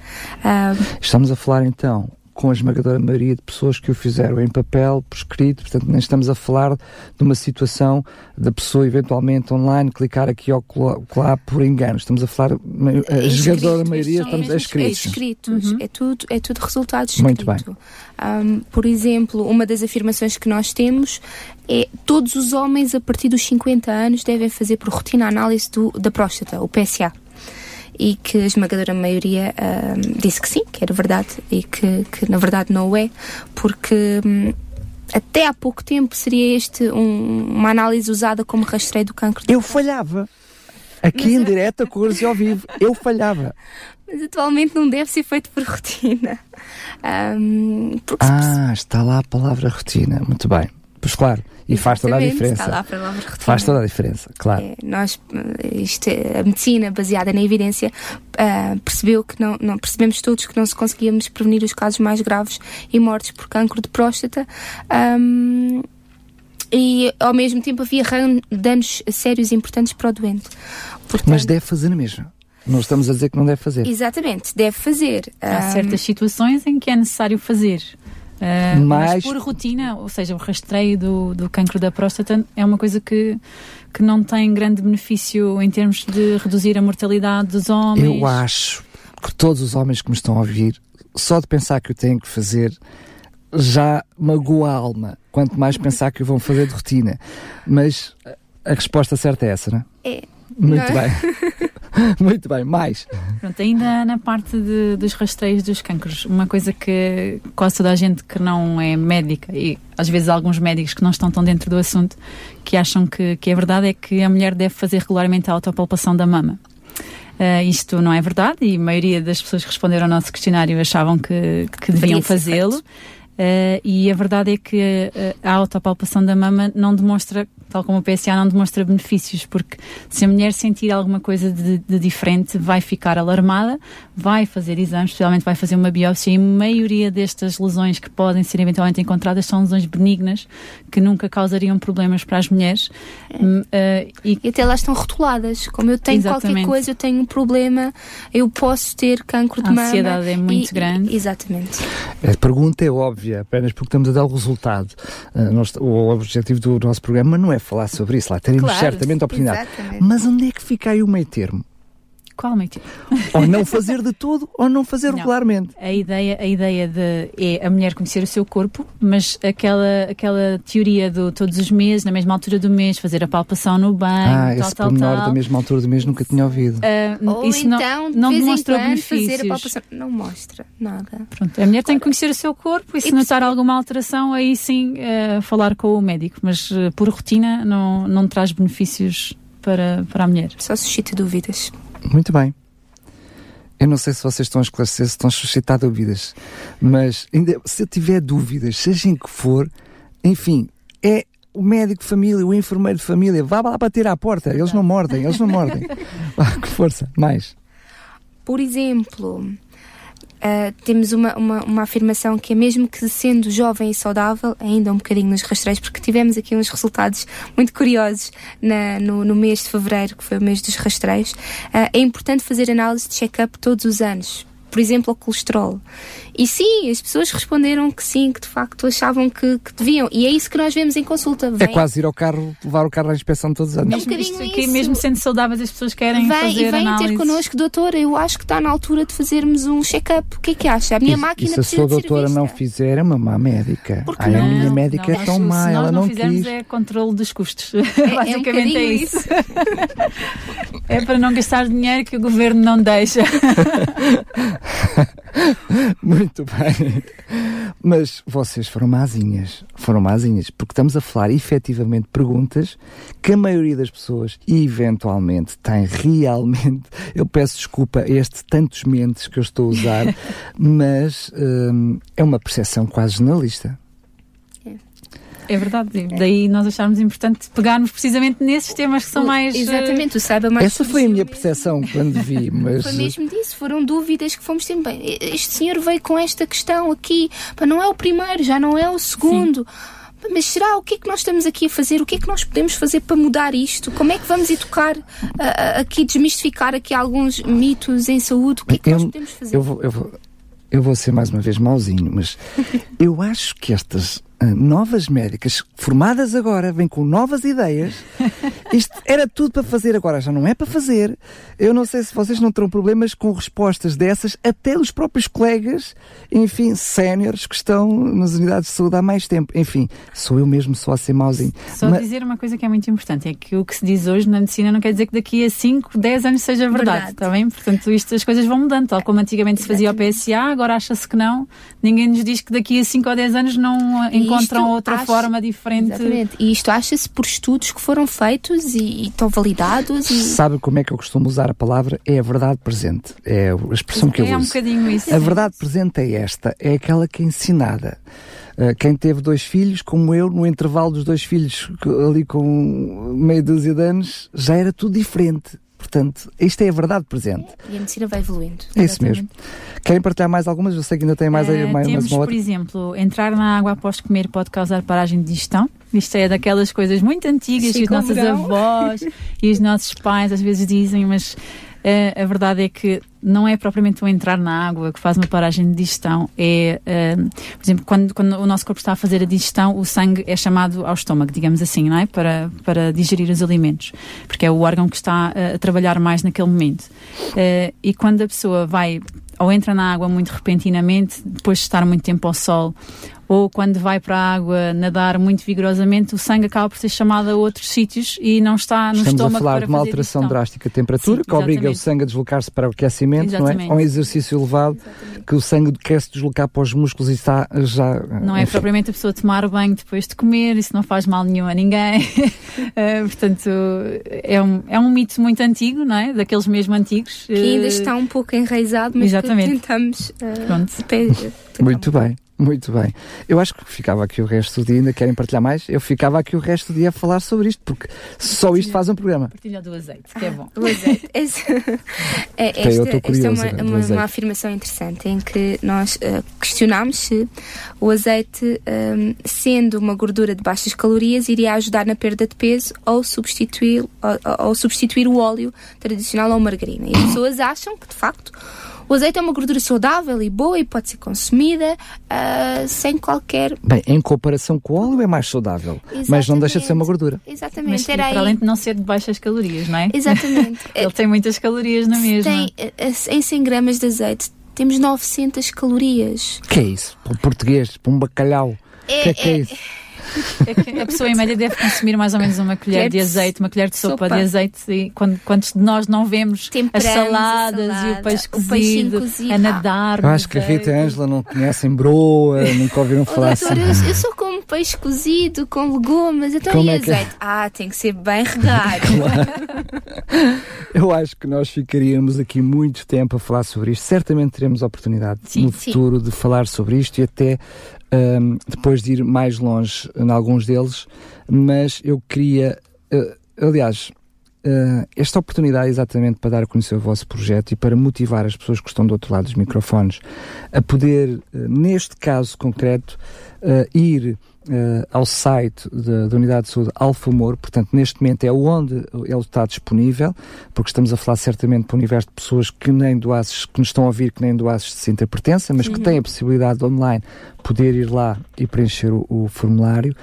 [0.44, 4.48] Ah, Estamos a falar então com a esmagadora maioria de pessoas que o fizeram em
[4.48, 8.04] papel, por escrito, portanto, nem estamos a falar de uma situação
[8.36, 11.98] da pessoa eventualmente online clicar aqui ou colar, colar por engano.
[11.98, 15.06] Estamos a falar, a É esmagadora escrito, maioria, estamos a escritos.
[15.06, 15.76] escritos.
[15.80, 17.24] É, tudo, é tudo resultado escrito.
[17.24, 17.76] Muito bem.
[18.18, 21.20] Ahm, por exemplo, uma das afirmações que nós temos
[21.68, 25.70] é todos os homens a partir dos 50 anos devem fazer por rotina a análise
[25.70, 27.12] do, da próstata, o PSA.
[28.02, 32.30] E que a esmagadora maioria ahm, disse que sim, que era verdade, e que, que
[32.30, 33.10] na verdade não o é,
[33.54, 34.54] porque hum,
[35.12, 39.44] até há pouco tempo seria este um- uma análise usada como rastreio do cancro.
[39.46, 40.26] Eu falhava.
[41.02, 42.66] Aqui em direto, a cores e ao vivo.
[42.80, 43.54] Eu falhava.
[44.06, 46.38] Mas atualmente não deve ser feito por rotina.
[47.02, 50.20] Se Ah, está lá a palavra rotina.
[50.26, 50.68] Muito bem.
[51.00, 51.42] Pois claro.
[51.68, 52.62] E faz toda a diferença.
[52.62, 53.36] Está lá a palavra rotina.
[53.38, 54.62] Faz toda a diferença, claro.
[54.64, 55.20] É, nós,
[55.72, 57.92] isto, é- a medicina baseada na evidência
[58.36, 62.20] ah, percebeu que não, não percebemos todos que não se conseguíamos prevenir os casos mais
[62.20, 62.58] graves
[62.92, 64.46] e mortes por cancro de próstata.
[64.88, 65.82] Ahm,
[66.72, 68.02] e ao mesmo tempo havia
[68.50, 70.48] danos sérios e importantes para o doente.
[71.08, 72.32] Portanto, Mas deve fazer na mesma.
[72.66, 73.86] Não estamos a dizer que não deve fazer.
[73.86, 75.32] Exatamente, deve fazer.
[75.40, 77.82] Há Ahm, certas situações em que é necessário fazer.
[78.40, 82.64] Ah, Mas- mas por rotina, ou seja, o rastreio do, do cancro da próstata é
[82.64, 83.36] uma coisa que,
[83.92, 88.04] que não tem grande benefício em termos de reduzir a mortalidade dos homens.
[88.20, 88.82] Eu acho
[89.22, 90.80] que todos os homens que me estão a ouvir,
[91.14, 92.72] só de pensar que o têm que fazer,
[93.54, 95.18] já magoa a alma.
[95.30, 97.18] Quanto mais pensar que o vão fazer de rotina.
[97.66, 98.14] Mas
[98.64, 99.84] a resposta certa é essa, não é?
[100.08, 100.22] É.
[100.58, 101.08] Muito Não é?
[101.08, 101.69] bem.
[102.20, 102.64] Muito bem.
[102.64, 103.06] Mais.
[103.40, 107.96] Pronto, ainda na parte de- dos rastreios dos cancros, uma coisa que quase toda a
[107.96, 111.68] gente que não é médica e às vezes alguns médicos que não estão tão dentro
[111.70, 112.16] do assunto
[112.64, 116.14] que acham que, que é verdade é que a mulher deve fazer regularmente a autopalpação
[116.16, 116.58] da mama.
[117.38, 120.78] Ah, isto não é verdade e a maioria das pessoas que responderam ao nosso questionário
[120.80, 122.82] achavam que, que deviam fazê-lo.
[123.38, 125.10] Ah, e a verdade é que
[125.42, 129.76] ah, a autopalpação da mama não demonstra, tal como o PSA, não demonstra benefícios, porque
[130.08, 133.78] se a mulher sentir alguma coisa de, de diferente, vai ficar alarmada,
[134.16, 138.42] vai fazer exames, especialmente vai fazer uma biópsia, e a maioria destas lesões que podem
[138.42, 140.46] ser eventualmente encontradas são lesões benignas,
[140.90, 142.90] que nunca causariam problemas para as mulheres.
[143.40, 145.68] Hum, ah, e E até lá estão rotuladas.
[145.68, 146.66] Como eu tenho qualquer Exatamente.
[146.66, 147.92] coisa, eu tenho um problema,
[148.34, 149.86] eu posso ter cancro de A mama.
[149.88, 151.14] ansiedade é muito E- grande.
[151.14, 151.78] Exatamente.
[152.26, 154.94] A pergunta é óbvia, apenas porque estamos a dar o resultado.
[155.34, 158.80] Ah, nós- o objetivo do nosso programa não é falar sobre isso, lá teremos Claro,
[158.80, 159.68] certamente a oportunidade.
[159.72, 160.02] exatamente.
[160.02, 161.64] Mas onde é que fica aí o meio termo?
[162.40, 162.56] Qual?
[163.34, 165.18] Ou não fazer de tudo, ou não fazer Não.
[165.18, 165.74] regularmente.
[165.78, 170.58] A ideia, a ideia de é a mulher conhecer o seu corpo, mas aquela, aquela
[170.64, 174.34] teoria do todos os meses, na mesma altura do mês, fazer a palpação no banho,
[174.34, 175.26] ah, tal, esse tal, pormenor tal.
[175.26, 176.80] da mesma altura do mês nunca tinha ouvido.
[176.82, 179.30] Ah, Ou isso então, não, não demonstra benefícios.
[179.30, 179.82] fazer a palpação.
[179.90, 181.26] Não mostra nada.
[181.36, 184.56] Pronto, a mulher tem que conhecer o seu corpo e se notar alguma alteração, aí
[184.56, 190.06] sim eh, falar com o médico, mas eh, por rotina não, não traz benefícios para,
[190.10, 190.50] para a mulher.
[190.58, 191.70] Só suscita dúvidas.
[192.04, 192.54] Muito bem.
[193.78, 196.34] Eu não sei se vocês estão a esclarecer, se estão a suscitar dúvidas,
[196.80, 199.70] mas ainda, se eu tiver dúvidas, seja em que for,
[200.22, 200.68] enfim,
[201.02, 204.72] é o médico de família, o enfermeiro de família, vá lá bater à porta, eles
[204.74, 205.86] não mordem, eles não mordem.
[206.36, 207.56] Vá, com força, mais.
[208.44, 209.50] Por exemplo,
[210.40, 214.92] ah, temos uma, uma, uma afirmação que é mesmo que sendo jovem e saudável, ainda
[214.92, 217.26] um bocadinho nos rastreios, porque tivemos aqui uns resultados
[217.56, 221.34] muito curiosos na- no, no mês de fevereiro, que foi o mês dos rastreios.
[221.72, 224.46] Ah, é importante fazer análise de check-up todos os anos.
[224.70, 225.80] Por exemplo, o colesterol.
[226.36, 230.08] E sim, as pessoas responderam que sim, que de facto achavam que, que deviam.
[230.10, 231.46] E é isso que nós vemos em consulta.
[231.46, 233.90] É Vem- quase ir ao carro, levar o carro à inspeção todos os anos.
[233.94, 234.72] Mesmo, bocadinho isto aqui, isso.
[234.72, 237.08] mesmo sendo saudáveis, as pessoas querem Vem, fazer e vem análise.
[237.12, 240.36] ter connosco, doutora, eu acho que está na altura de fazermos um check-up.
[240.36, 240.96] O que é que acha?
[240.96, 243.38] A minha E- máquina e se a precisa sua doutora não fizer, é uma má
[243.38, 244.02] médica.
[244.06, 244.48] Por que Ai, a não?
[244.48, 246.46] minha médica Não, é tão má, se ela nós não fizermos quis.
[246.46, 247.72] é controle dos custos.
[247.74, 247.80] um
[248.14, 249.18] Basicamente é bocadinho isso.
[250.88, 253.20] é para não gastar dinheiro que o governo não deixa.
[256.02, 257.02] Muito bem.
[257.82, 259.64] Mas vocês foram mazinhas.
[259.74, 262.78] Foram mazinhas, porque estamos a falar efetivamente perguntas
[263.22, 266.88] que a maioria das pessoas, eventualmente, tem realmente.
[267.14, 270.14] Eu peço desculpa a este tantos mentes que eu estou a usar,
[270.58, 273.78] mas hum, é uma percepção quase jornalista.
[275.50, 279.52] É verdade, daí nós acharmos importante pegarmos precisamente nesses temas que são mais.
[279.52, 280.66] Exatamente, o saiba mais.
[280.66, 282.84] Essa foi a minha percepção quando vi, mas.
[282.84, 284.84] Foi mesmo disso, foram dúvidas que fomos tendo.
[284.84, 288.78] Bem, este senhor veio com esta questão aqui, para não é o primeiro, já não
[288.78, 289.66] é o segundo.
[289.68, 290.30] Sim.
[290.32, 292.00] Mas será o que é que nós estamos aqui a fazer?
[292.00, 293.90] O que é que nós podemos fazer para mudar isto?
[293.90, 298.62] Como é que vamos educar, uh, aqui, desmistificar aqui alguns mitos em saúde?
[298.62, 299.56] O que é que eu, nós podemos fazer?
[299.56, 300.12] Eu vou, eu, vou,
[300.70, 302.38] eu vou ser mais uma vez mauzinho, mas
[303.00, 307.94] eu acho que estas novas médicas formadas agora, vêm com novas ideias.
[308.72, 311.18] Isto era tudo para fazer agora, já não é para fazer.
[311.58, 315.94] Eu não sei se vocês não terão problemas com respostas dessas, até os próprios colegas,
[316.32, 319.52] enfim, séniores que estão nas unidades de saúde há mais tempo.
[319.56, 321.52] Enfim, sou eu mesmo só a ser mauzinho.
[321.74, 322.00] Só Mas...
[322.00, 324.40] dizer uma coisa que é muito importante: é que o que se diz hoje na
[324.40, 327.12] medicina não quer dizer que daqui a 5, 10 anos seja verdade, verdade.
[327.12, 327.48] está bem?
[327.48, 331.06] Portanto, isto, as coisas vão mudando, tal como antigamente se fazia o PSA, agora acha-se
[331.06, 331.46] que não.
[331.82, 335.40] Ninguém nos diz que daqui a 5 ou 10 anos não encontram outra acha, forma
[335.40, 335.92] diferente.
[335.92, 336.36] Exatamente.
[336.38, 340.10] E isto acha-se por estudos que foram feitos e, e estão validados.
[340.10, 340.22] E...
[340.22, 341.98] Sabe como é que eu costumo usar a palavra?
[342.06, 343.14] É a verdade presente.
[343.24, 344.34] É a expressão que eu é uso.
[344.34, 345.14] É um bocadinho isso.
[345.14, 347.98] A verdade presente é esta, é aquela que é ensinada.
[348.58, 351.70] Uh, quem teve dois filhos, como eu, no intervalo dos dois filhos,
[352.06, 355.58] ali com meia dúzia de anos, já era tudo diferente.
[355.80, 357.48] Portanto, isto é a verdade presente.
[357.70, 358.64] E a medicina vai evoluindo.
[358.76, 359.26] É isso mesmo.
[359.82, 360.74] Querem partilhar mais algumas?
[360.74, 362.34] Eu sei que ainda tem mais, uh, aí, mais, temos, mais uma outra.
[362.34, 365.70] por exemplo, entrar na água após comer pode causar paragem de digestão.
[365.92, 369.00] Isto é daquelas coisas muito antigas Sim, que os nossos avós
[369.42, 371.34] e os nossos pais às vezes dizem, mas
[372.16, 375.70] a verdade é que não é propriamente o entrar na água que faz uma paragem
[375.70, 376.28] de digestão.
[376.36, 379.84] É, uh, por exemplo, quando, quando o nosso corpo está a fazer a digestão, o
[379.84, 382.06] sangue é chamado ao estômago, digamos assim, não é?
[382.06, 383.92] Para, para digerir os alimentos,
[384.26, 386.84] porque é o órgão que está uh, a trabalhar mais naquele momento.
[387.82, 389.00] e quando a pessoa vai
[389.38, 392.74] ou entra na água muito repentinamente, depois de estar muito tempo ao sol,
[393.30, 397.30] ou quando vai para a água nadar muito vigorosamente, o sangue acaba por ser chamado
[397.30, 400.68] a outros sítios e não está no Estamos estômago a falar de uma alteração drástica
[400.68, 403.58] de temperatura Sim, que obriga o sangue a deslocar-se para o aquecimento, exatamente.
[403.58, 403.68] não é?
[403.68, 405.24] Ou um exercício elevado exatamente.
[405.24, 408.02] que o sangue quer se deslocar para os músculos e está já.
[408.20, 411.46] Não é propriamente a pessoa tomar banho depois de comer, isso não faz mal nenhum
[411.46, 412.00] a ninguém.
[412.00, 413.48] uh, portanto,
[414.10, 416.12] é um, é um mito muito antigo, não é?
[416.12, 417.26] Daqueles mesmo antigos.
[417.28, 419.50] Que ainda está um pouco enraizado, mas exatamente.
[419.52, 420.10] tentamos.
[420.10, 420.72] Uh, Pronto.
[421.62, 422.16] Muito bem.
[422.40, 422.94] Muito bem.
[423.28, 425.68] Eu acho que ficava aqui o resto do dia, ainda querem partilhar mais?
[425.68, 427.86] Eu ficava aqui o resto do dia a falar sobre isto, porque
[428.18, 429.28] só isto faz um programa.
[429.28, 430.48] Partilha do azeite, que é bom.
[430.56, 431.10] O azeite.
[432.36, 437.28] É, esta, esta é uma, uma, uma, afirmação interessante em que nós uh, questionamos se
[437.78, 442.34] o azeite, um, ehm, sendo uma gordura de baixas calorias, iria ajudar na perda de
[442.34, 446.88] peso ou substituir, ou, ou substituir o óleo tradicional ou margarina.
[446.88, 448.32] E as pessoas acham que, de facto,
[448.90, 453.56] o azeite é uma gordura saudável e boa e pode ser consumida uh, sem qualquer.
[453.62, 456.10] Bem, em comparação com o óleo é mais saudável, Exatamente.
[456.10, 457.20] mas não deixa de ser uma gordura.
[457.24, 457.70] Exatamente.
[457.70, 459.90] Mas, Era para além de não ser de baixas calorias, não é?
[459.94, 460.58] Exatamente.
[460.74, 462.32] Ele tem muitas calorias na mesma.
[462.32, 466.40] Tem, eh, em 100 gramas de azeite temos 900 calorias.
[466.48, 466.98] Que é isso?
[467.04, 468.58] Para um português, para um bacalhau.
[468.88, 469.54] É, que é, que é, é isso?
[470.46, 473.50] É a pessoa em média deve consumir mais ou menos uma colher de azeite, uma
[473.50, 474.16] colher de sopa, sopa.
[474.16, 474.58] de azeite.
[474.68, 479.32] E quando, quantos de nós não vemos as saladas salada, e o peixe cozido, cozido,
[479.34, 480.02] a nadar?
[480.02, 483.58] Eu acho que a Rita e a Ângela não conhecem broa, nunca ouviram falar doutor,
[483.58, 483.82] assim.
[483.82, 487.10] Eu, eu só como peixe cozido com legumes, então Como e é azeite?
[487.10, 487.16] Que...
[487.20, 488.86] Ah, tem que ser bem regado.
[490.74, 493.82] eu acho que nós ficaríamos aqui muito tempo a falar sobre isto.
[493.82, 496.04] Certamente teremos oportunidade sim, no futuro sim.
[496.04, 497.38] de falar sobre isto e até
[497.92, 500.86] um, depois de ir mais longe em alguns deles,
[501.28, 502.58] mas eu queria,
[502.92, 503.90] uh, aliás,
[504.46, 508.24] uh, esta oportunidade é exatamente para dar a conhecer o vosso projeto e para motivar
[508.24, 510.00] as pessoas que estão do outro lado dos microfones
[510.52, 512.98] a poder, uh, neste caso concreto,
[513.74, 519.20] ir Uh, ao site da, Unidade de Saúde Alfamor, portanto, neste momento é onde ele
[519.20, 520.16] está disponível,
[520.54, 523.68] porque estamos a falar certamente para o universo de pessoas que nem doases, que nos
[523.68, 525.74] estão a ouvir, que nem doases se sentem pertença, mas uhum.
[525.74, 527.04] que têm a possibilidade de online
[527.42, 529.94] poder ir lá e preencher o, o formulário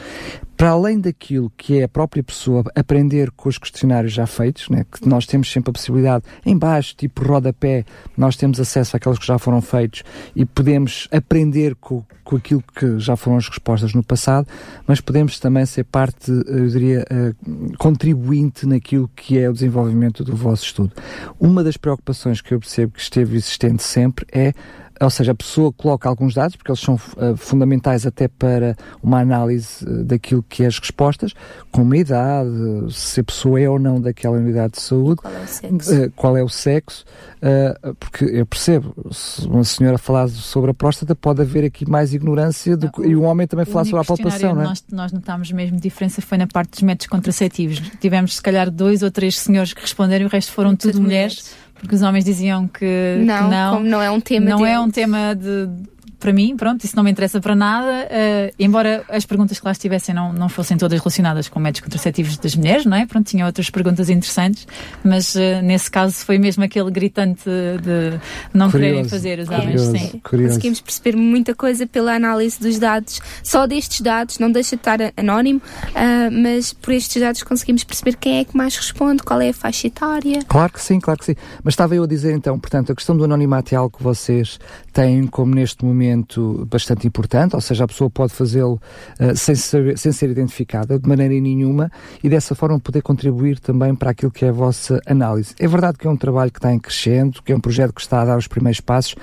[0.57, 4.83] para além daquilo que é a própria pessoa aprender com os questionários já feitos, né,
[4.91, 7.85] que nós temos sempre a possibilidade, em baixo, tipo rodapé,
[8.17, 10.01] nós temos acesso àqueles que já foram feitos
[10.35, 14.47] e podemos aprender com, com aquilo que já foram as respostas no passado,
[14.87, 20.35] mas podemos também ser parte, eu diria, uh, contribuinte naquilo que é o desenvolvimento do
[20.35, 20.91] vosso estudo.
[21.39, 24.53] Uma das preocupações que eu percebo que esteve existente sempre é
[25.01, 29.19] ou seja, a pessoa coloca alguns dados, porque eles são uh, fundamentais até para uma
[29.19, 31.33] análise uh, daquilo que é as respostas,
[31.71, 32.49] como a idade,
[32.89, 36.11] se a pessoa é ou não daquela unidade de saúde, qual é o sexo, uh,
[36.15, 37.05] qual é o sexo
[37.99, 42.75] porque eu percebo, se uma senhora falar sobre a próstata, pode haver aqui mais ignorância
[42.75, 44.65] do que, e um homem também falar sobre a palpação, não é?
[44.65, 47.79] Nós, nós notámos mesmo diferença, foi na parte dos métodos contraceptivos.
[47.99, 51.03] Tivemos, se calhar, dois ou três senhores que responderam e o resto foram tudo, tudo
[51.03, 51.35] mulheres.
[51.35, 54.01] mulheres porque os homens diziam que não, que não, não.
[54.01, 55.69] é um tema não é um tema de
[56.19, 59.71] para mim, pronto, isso não me interessa para nada, uh, embora as perguntas que lá
[59.71, 63.05] estivessem não, não fossem todas relacionadas com métodos contraceptivos das mulheres, não é?
[63.05, 64.67] Pronto, tinha outras perguntas interessantes,
[65.03, 68.19] mas uh, nesse caso foi mesmo aquele gritante de
[68.53, 70.19] não curioso, quererem fazer os homens, curioso, sim.
[70.23, 70.53] Curioso.
[70.53, 74.99] Conseguimos perceber muita coisa pela análise dos dados, só destes dados, não deixa de estar
[75.15, 79.49] anónimo, uh, mas por estes dados conseguimos perceber quem é que mais responde, qual é
[79.49, 80.39] a faixa etária.
[80.47, 81.35] Claro que sim, claro que sim.
[81.63, 84.59] Mas estava eu a dizer então, portanto, a questão do anonimato é algo que vocês
[84.91, 86.06] têm como neste momento
[86.69, 88.79] bastante importante, ou seja, a pessoa pode fazê-lo
[89.19, 91.91] uh, sem, ser, sem ser identificada de maneira nenhuma
[92.23, 95.53] e dessa forma poder contribuir também para aquilo que é a vossa análise.
[95.59, 98.01] É verdade que é um trabalho que está em crescendo, que é um projeto que
[98.01, 99.13] está a dar os primeiros passos.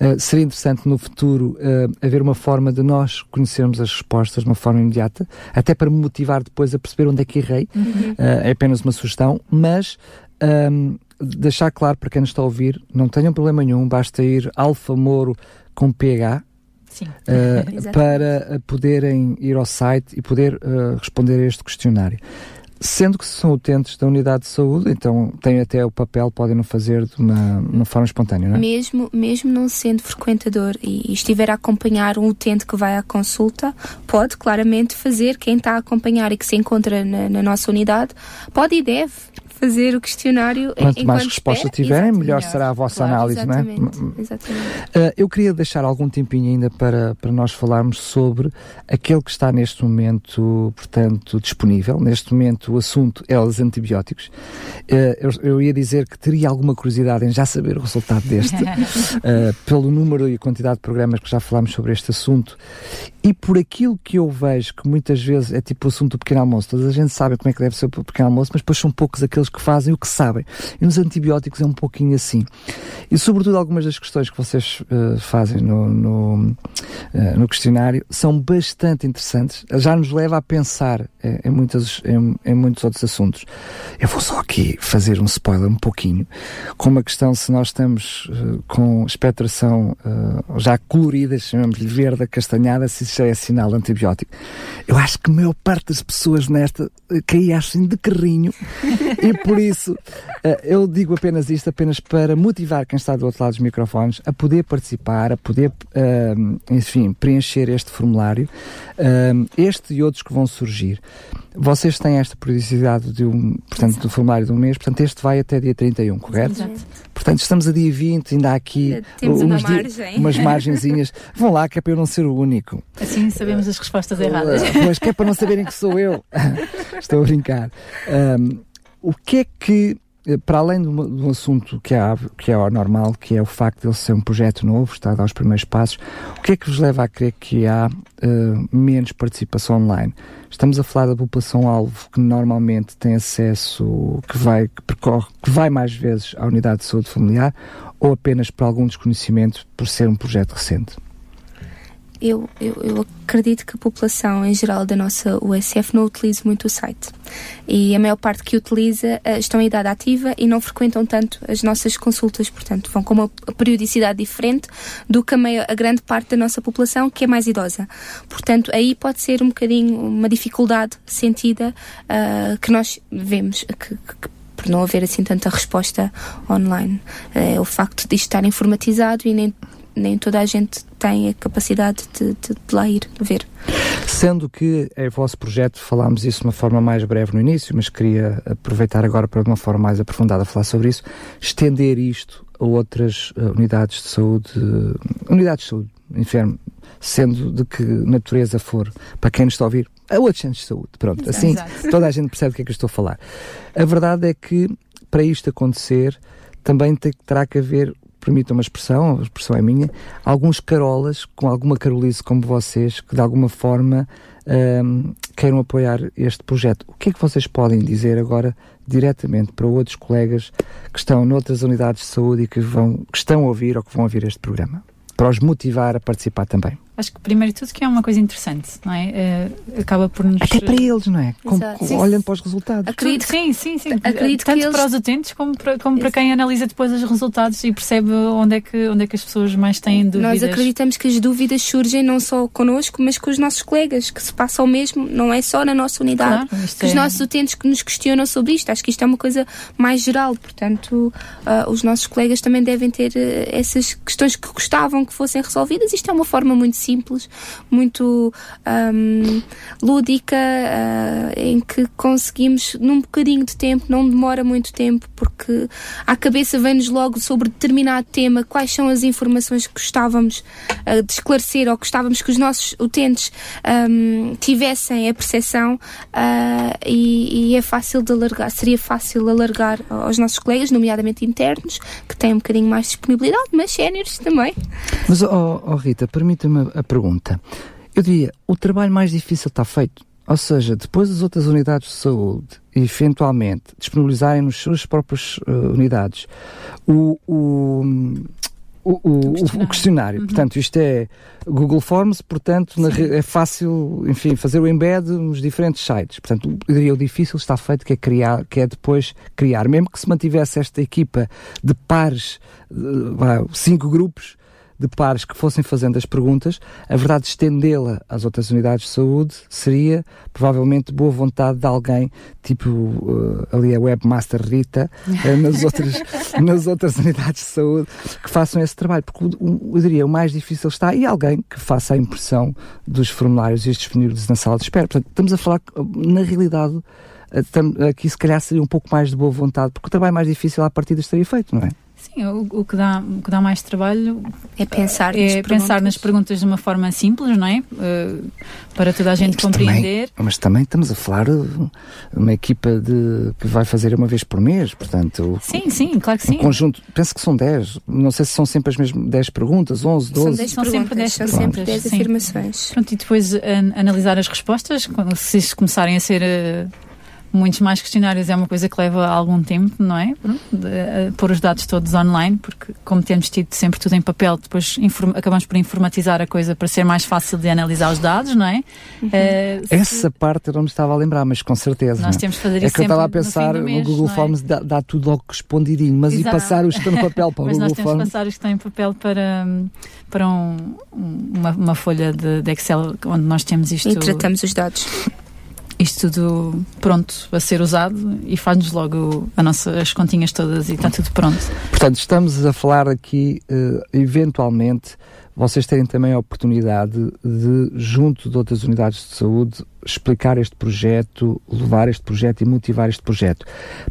[0.00, 4.48] Uh, seria interessante no futuro uh, haver uma forma de nós conhecermos as respostas de
[4.48, 7.68] uma forma imediata, até para me motivar depois a perceber onde é que errei.
[7.74, 8.14] Uhum.
[8.18, 9.98] é apenas uma sugestão, mas
[10.42, 14.50] um, deixar claro para quem nos está a ouvir, não tenham problema nenhum, basta ir
[14.56, 15.34] Alfa Moro
[15.74, 16.42] com PH
[17.02, 22.18] uh, para poderem ir ao site e poder uh, responder a este questionário.
[22.80, 26.64] Sendo que são utentes da unidade de saúde, então têm até o papel, podem não
[26.64, 28.58] fazer de uma, uma forma espontânea, não é?
[28.58, 33.02] Mesmo, mesmo não sendo frequentador e, e estiver a acompanhar um utente que vai à
[33.02, 33.74] consulta,
[34.06, 38.12] pode claramente fazer, quem está a acompanhar e que se encontra na, na nossa unidade,
[38.52, 39.12] pode e deve
[39.64, 44.14] fazer o questionário Quanto mais respostas tiverem, melhor será a vossa claro, análise, exatamente, não
[44.16, 44.20] é?
[44.20, 44.66] Exatamente.
[44.88, 48.52] Uh, eu queria deixar algum tempinho ainda para, para nós falarmos sobre
[48.86, 51.98] aquele que está neste momento, portanto, disponível.
[51.98, 54.26] Neste momento o assunto é os antibióticos.
[54.90, 58.62] Uh, eu, eu, ia dizer que teria alguma curiosidade em já saber o resultado deste,
[58.62, 62.56] uh, pelo número e quantidade de programas que já falámos sobre este assunto
[63.24, 66.40] e por aquilo que eu vejo, que muitas vezes é tipo o assunto do pequeno
[66.40, 68.78] almoço, toda a gente sabe como é que deve ser o pequeno almoço, mas depois
[68.78, 70.44] são poucos aqueles que fazem o que sabem.
[70.78, 72.44] E nos antibióticos é um pouquinho assim.
[73.10, 76.34] E sobretudo algumas das questões que vocês uh, fazem no, no,
[77.14, 79.64] uh, no, questionário são bastante interessantes.
[79.72, 83.46] Já nos leva a pensar em, em, muitas, em, em, muitos outros assuntos.
[83.98, 86.26] Eu vou só aqui fazer um spoiler um pouquinho,
[86.76, 89.96] com uma questão se nós estamos uh, com espectração
[90.58, 94.30] já colorida, chamamos-lhe verde, acastanhada, se é sinal antibiótico.
[94.86, 96.90] Eu acho que a maior parte das pessoas nesta
[97.26, 98.52] caía assim de carrinho
[99.22, 99.96] e por isso
[100.42, 104.20] eh, eu digo apenas isto apenas para motivar quem está do outro lado dos microfones
[104.26, 106.34] a poder participar, a poder, eh,
[106.70, 108.48] enfim, preencher este formulário,
[108.98, 111.00] eh, este e outros que vão surgir.
[111.56, 115.38] Vocês têm esta periodicidade de um, portanto, do formulário de um mês, portanto, este vai
[115.38, 116.52] até dia 31, correto?
[116.52, 116.80] Exato.
[117.14, 120.16] Portanto, estamos a dia 20, ainda há aqui Temos umas, uma margem.
[120.18, 121.12] umas margenzinhas.
[121.34, 122.82] Vão lá, que é para eu não ser o único.
[123.00, 124.62] Assim sabemos as respostas erradas.
[124.84, 126.24] Pois, que é para não saberem que sou eu.
[127.00, 127.70] Estou a brincar.
[128.08, 128.58] Um,
[129.00, 129.96] o que é que eh,
[130.46, 132.00] para além de um, assunto que é,
[132.38, 135.14] que é normal, que é o facto de ele ser um projeto novo, está a
[135.14, 135.98] dar os primeiros passos,
[136.38, 140.14] o que é que vos leva a crer que há uh, menos participação online?
[140.50, 145.68] Estamos a falar da população-alvo que normalmente tem acesso, que vai, que percorre, que vai
[145.68, 147.54] mais vezes à unidade de saúde familiar,
[148.00, 150.96] ou apenas por algum desconhecimento por ser um projeto recente?
[152.28, 156.66] Eu, eu, eu, acredito que a população em geral da nossa USF não utiliza muito
[156.66, 157.10] o site.
[157.68, 161.38] E a maior parte que utiliza uh, estão em idade ativa e não frequentam tanto
[161.46, 164.68] as nossas consultas, portanto, vão com uma periodicidade diferente
[165.08, 167.88] do que a, maior, a grande parte da nossa população que é mais idosa.
[168.28, 174.28] Portanto, aí pode ser um bocadinho uma dificuldade sentida uh, que nós vemos, que, que
[174.64, 176.12] por não haver assim tanta resposta
[176.48, 177.00] online.
[177.34, 179.54] É o facto de estar informatizado e nem
[179.96, 183.46] nem toda a gente tem a capacidade de, de, de lá ir ver.
[184.06, 187.88] Sendo que é vosso projeto, falámos isso de uma forma mais breve no início, mas
[187.88, 191.02] queria aproveitar agora para de uma forma mais aprofundada falar sobre isso,
[191.40, 194.98] estender isto a outras uh, unidades de saúde, uh,
[195.32, 196.58] unidades de saúde, enfermo,
[197.00, 200.66] sendo de que natureza for, para quem nos está a ouvir, a outros centros de
[200.66, 200.88] saúde.
[200.98, 201.90] Pronto, exato, assim exato.
[201.90, 203.18] toda a gente percebe o que é que eu estou a falar.
[203.74, 204.68] A verdade é que
[205.10, 206.18] para isto acontecer
[206.62, 207.94] também terá que haver
[208.24, 209.90] permitam uma expressão, a expressão é minha,
[210.24, 214.08] alguns carolas com alguma carolice como vocês que de alguma forma
[214.84, 216.84] um, queiram apoiar este projeto.
[216.88, 218.56] O que é que vocês podem dizer agora
[218.86, 220.52] diretamente para outros colegas
[220.92, 223.94] que estão noutras unidades de saúde e que, vão, que estão a ouvir ou que
[223.94, 224.82] vão ouvir este programa?
[225.16, 226.78] para os motivar a participar também?
[226.96, 229.50] Acho que primeiro de tudo que é uma coisa interessante, não é?
[229.76, 230.40] Uh, acaba por nos...
[230.40, 231.34] Até para eles, não é?
[231.44, 232.86] Com, com, olhando para os resultados.
[232.86, 233.94] Acredito sim, sim, sim.
[233.94, 234.72] Acredito Tanto eles...
[234.72, 238.56] para os utentes como para, como para quem analisa depois os resultados e percebe onde
[238.56, 240.40] é, que, onde é que as pessoas mais têm dúvidas.
[240.40, 244.22] Nós acreditamos que as dúvidas surgem não só connosco, mas com os nossos colegas, que
[244.22, 246.48] se passa o mesmo, não é só na nossa unidade.
[246.48, 246.88] Claro, que é...
[246.88, 248.70] os nossos utentes que nos questionam sobre isto.
[248.70, 249.44] Acho que isto é uma coisa
[249.76, 255.04] mais geral, portanto, uh, os nossos colegas também devem ter uh, essas questões que gostavam
[255.04, 255.92] que fossem resolvidas.
[255.92, 257.28] Isto é uma forma muito simples,
[257.70, 258.32] muito
[258.66, 259.42] um,
[259.82, 265.68] lúdica, uh, em que conseguimos, num bocadinho de tempo, não demora muito tempo, porque
[266.06, 270.44] à cabeça vem-nos logo sobre determinado tema quais são as informações que gostávamos
[270.86, 273.32] uh, de esclarecer ou gostávamos que os nossos utentes
[273.88, 280.18] um, tivessem a percepção uh, e, e, é fácil de alargar, seria fácil alargar aos
[280.18, 284.54] nossos colegas, nomeadamente internos, que têm um bocadinho mais disponibilidade, mas séniores também.
[285.08, 287.40] Mas, oh, oh Rita, permita-me a pergunta.
[287.94, 290.04] Eu diria, o trabalho mais difícil está feito.
[290.26, 296.26] Ou seja, depois das outras unidades de saúde, eventualmente, disponibilizarem nos suas próprias uh, unidades
[296.86, 297.84] o, o,
[298.82, 299.64] o, o, questionário.
[299.64, 300.20] O questionário.
[300.20, 300.26] Uhum.
[300.26, 301.08] Portanto, isto é
[301.46, 306.18] Google Forms, portanto, na, é fácil, enfim, fazer o embed nos diferentes sites.
[306.18, 309.68] Portanto, eu diria o difícil está feito, que é criar, que é depois criar.
[309.68, 311.28] Mesmo que se mantivesse esta equipa
[311.62, 314.36] de pares, uh, cinco grupos,
[314.86, 319.34] de pares que fossem fazendo as perguntas, a verdade estendê-la às outras unidades de saúde
[319.48, 322.10] seria provavelmente boa vontade de alguém,
[322.42, 326.02] tipo uh, ali a webmaster Rita, uh, nas, outras,
[326.40, 327.88] nas outras unidades de saúde,
[328.22, 331.94] que façam esse trabalho, porque eu diria o mais difícil está, e alguém que faça
[331.94, 332.54] a impressão
[332.86, 334.86] dos formulários e os disponíveis na sala de espera.
[334.86, 335.60] Portanto, estamos a falar,
[335.96, 339.90] na realidade, uh, aqui se calhar seria um pouco mais de boa vontade, porque o
[339.90, 341.70] trabalho mais difícil à partida estaria feito, não é?
[342.04, 344.22] Sim, o, o, que dá, o que dá mais trabalho
[344.58, 347.62] é pensar, é nas, pensar nas perguntas de uma forma simples, não é?
[347.72, 348.30] Uh,
[348.74, 350.10] para toda a gente mas compreender.
[350.10, 351.70] Também, mas também estamos a falar de
[352.14, 355.38] uma equipa de, que vai fazer uma vez por mês, portanto.
[355.42, 356.36] Sim, sim, claro que sim.
[356.36, 357.78] Um conjunto, penso que são 10.
[357.86, 360.24] Não sei se são sempre as mesmas 10 perguntas, 11, 12.
[360.24, 362.70] São, 10 são sempre 10 são sempre 10 afirmações.
[362.72, 363.32] Pronto, e depois
[363.74, 366.22] analisar as respostas, quando, se começarem a ser.
[366.22, 366.83] Uh,
[367.34, 370.14] muitos mais questionários é uma coisa que leva algum tempo, não é?
[370.52, 374.76] De, pôr os dados todos online, porque como temos tido sempre tudo em papel, depois
[375.14, 378.62] acabamos por informatizar a coisa para ser mais fácil de analisar os dados, não é?
[379.02, 379.08] Uhum.
[379.08, 380.10] Uh, Essa se...
[380.10, 382.00] parte eu não me estava a lembrar, mas com certeza.
[382.02, 384.10] Nós temos de fazer é isso que eu estava a pensar, no, mês, Google é?
[384.10, 386.28] Forms dá, dá, tudo logo respondidinho, mas Exato.
[386.28, 387.58] e passar os que estão no papel para o Google Forms?
[387.64, 388.10] Mas nós temos Forms?
[388.10, 389.46] passar os que estão em papel para,
[390.10, 393.88] para um, uma, uma, folha de, de Excel onde nós temos isto.
[393.88, 394.86] E tratamos os dados
[395.84, 400.74] isto tudo pronto a ser usado e faz-nos logo a nossa, as continhas todas e
[400.74, 401.38] está tudo pronto.
[401.70, 404.96] Portanto, estamos a falar aqui, uh, eventualmente,
[405.36, 411.42] vocês terem também a oportunidade de, junto de outras unidades de saúde, explicar este projeto,
[411.50, 413.44] levar este projeto e motivar este projeto.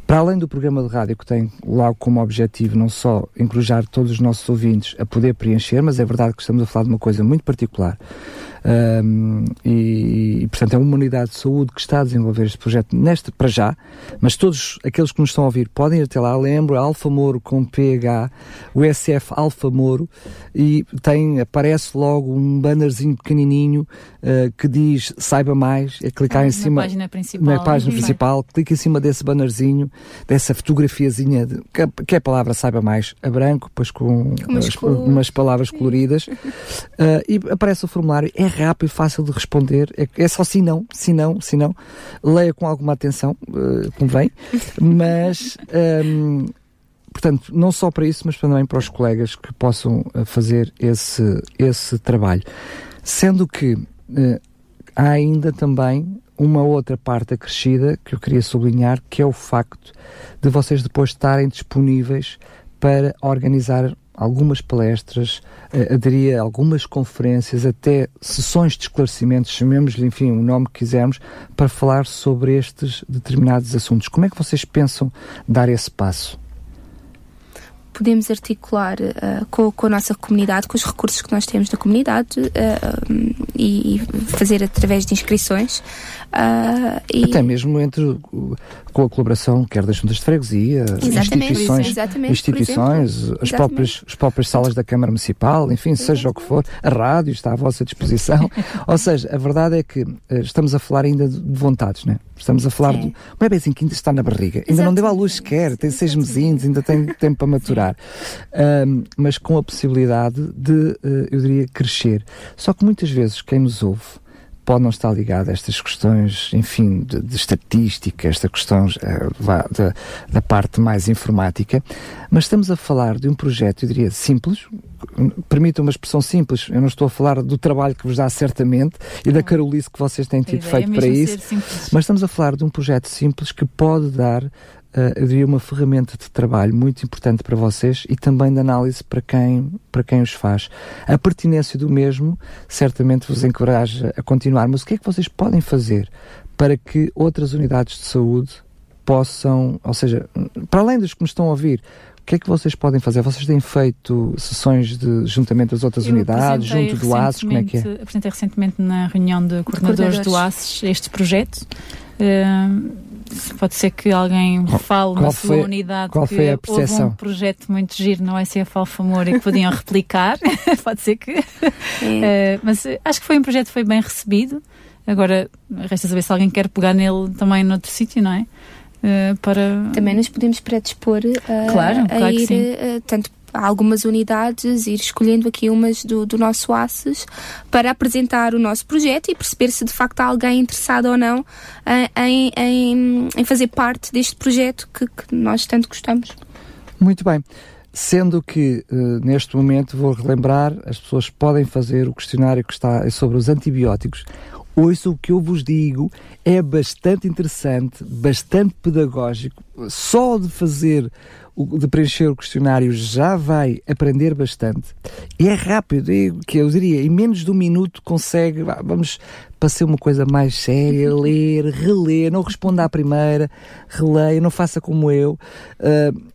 [0.08, 4.12] Para além do programa de rádio que tem lá como objetivo não só encorajar todos
[4.12, 7.00] os nossos ouvintes a poder preencher, mas é verdade que estamos a falar de uma
[7.00, 8.00] coisa muito particular
[8.66, 12.96] um, e, e, portanto, é uma unidade de saúde que está a desenvolver este projeto
[12.96, 13.76] neste para já,
[14.22, 16.36] mas todos aqueles que nos estão a ouvir podem ir até lá.
[16.38, 18.32] Lembro, Alfa Moro com PH,
[18.74, 20.08] o SF Alfa Moro,
[20.56, 23.88] e tem, aparece logo um bannerzinho pequenininho
[24.22, 27.92] uh, que diz saiba mais, é clicar ah, em cima na página principal, na página
[27.92, 29.92] principal clica em cima desse bannerzinho,
[30.28, 34.76] dessa fotografiazinha, de, que, que é a palavra saiba mais, a branco, depois com as,
[34.76, 38.32] umas palavras coloridas, uh, e aparece o formulário.
[38.36, 39.94] É rápido, fácil de responder.
[39.98, 41.76] É, é só sim, não, sim, não, sim, não.
[42.24, 44.32] Leia com alguma atenção, uh, convém.
[44.80, 46.46] Mas, um, ehm,
[47.12, 51.42] portanto, não só para isso, mas também para os colegas que possam eh, fazer esse,
[51.58, 52.44] esse trabalho.
[53.04, 54.40] Sendo que uh,
[54.96, 59.92] há ainda também uma outra parte acrescida que eu queria sublinhar, que é o facto
[60.42, 62.38] de vocês depois estarem disponíveis
[62.80, 65.42] para organizar algumas palestras,
[65.74, 71.20] uh, aderir a algumas conferências, até sessões de esclarecimentos, chamemos-lhe, enfim, o nome que quisermos,
[71.56, 74.08] para falar sobre estes determinados assuntos.
[74.08, 75.12] Como é que vocês pensam
[75.48, 76.40] dar esse passo?
[77.94, 81.78] podemos articular uh, com, com, a nossa comunidade, com os recursos que nós temos da
[81.78, 85.80] comunidade uh, e fazer através de inscrições.
[86.34, 87.26] Uh, e...
[87.26, 88.18] Até mesmo entre
[88.92, 94.16] com a colaboração, quer das juntas de freguesia, exatamente, instituições, exatamente, instituições as, próprias, as
[94.16, 96.18] próprias salas da Câmara Municipal, enfim, exatamente.
[96.18, 98.50] seja o que for, a rádio está à vossa disposição.
[98.88, 102.20] Ou seja, a verdade é que uh, estamos a falar ainda de vontades, né?
[102.36, 103.00] Estamos a falar Sim.
[103.00, 105.78] de um bebezinho assim, que ainda está na barriga, ainda não deu à luz sequer,
[105.78, 107.96] tem seis mesinhos, ainda tem tempo para maturar.
[108.86, 112.24] Um, mas com a possibilidade de, uh, eu diria, crescer.
[112.56, 114.24] Só que muitas vezes quem nos ouve
[114.66, 119.94] pode não estar ligado a estas questões, enfim, de, de estatística, esta questão uh, da,
[120.32, 121.84] da, parte mais informática,
[122.32, 124.66] mas estamos a falar de um projeto, eu diria, simples,
[125.50, 128.96] permita uma expressão simples, eu não estou a falar do trabalho que vos dá certamente
[129.26, 131.40] e da carolice que vocês têm tido feito para isso,
[131.92, 134.50] mas estamos a falar de um projeto simples que pode dar
[135.16, 139.22] eu diria, uma ferramenta de trabalho muito importante para vocês e também de análise para
[139.22, 140.70] quem, para quem os faz.
[141.08, 145.28] A pertinência do mesmo certamente vos encoraja a continuar, mas o que é que vocês
[145.28, 146.10] podem fazer
[146.56, 148.52] para que outras unidades de saúde
[149.06, 150.30] possam, ou seja,
[150.70, 151.82] para além dos que me estão a ouvir,
[152.20, 153.22] o que é que vocês podem fazer?
[153.22, 157.64] Vocês têm feito sessões de juntamento das outras Eu unidades, junto do ASES, como é
[157.64, 157.82] que é?
[158.02, 161.68] Apresentei recentemente na reunião de coordenadores, do ASES este projeto.
[162.18, 163.13] Uh,
[163.58, 166.98] pode ser que alguém fale qual na sua foi, unidade qual que foi a percepção?
[166.98, 170.38] houve um projeto muito giro no ICF Alfamor e que podiam replicar,
[170.84, 171.32] pode ser que.
[171.32, 172.58] É.
[172.58, 174.62] Uh, mas acho que foi um projeto que foi bem recebido.
[175.06, 175.50] Agora,
[175.90, 178.46] resta saber se alguém quer pegar nele também noutro sítio, não é?
[179.04, 179.92] Uh, para...
[179.94, 185.48] Também nos podemos predispor uh, claro, a claro ir, uh, tanto algumas unidades, ir escolhendo
[185.48, 187.26] aqui umas do, do nosso ACES
[187.70, 191.46] para apresentar o nosso projeto e perceber se de facto há alguém interessado ou não
[191.86, 196.36] eh, em, em, em fazer parte deste projeto que, que nós tanto gostamos.
[197.00, 197.44] Muito bem.
[197.96, 203.08] Sendo que uh, neste momento vou relembrar, as pessoas podem fazer o questionário que está
[203.12, 204.26] sobre os antibióticos.
[204.76, 206.12] Ouça o que eu vos digo,
[206.44, 209.64] é bastante interessante, bastante pedagógico.
[209.90, 211.12] Só de fazer
[211.56, 214.96] de preencher o questionário já vai aprender bastante.
[215.40, 219.20] E é rápido, é, que eu diria, em menos de um minuto consegue, vamos
[219.60, 223.52] para ser uma coisa mais séria, ler, reler, não responda à primeira,
[223.88, 225.38] releia, não faça como eu.
[225.80, 226.34] Uh,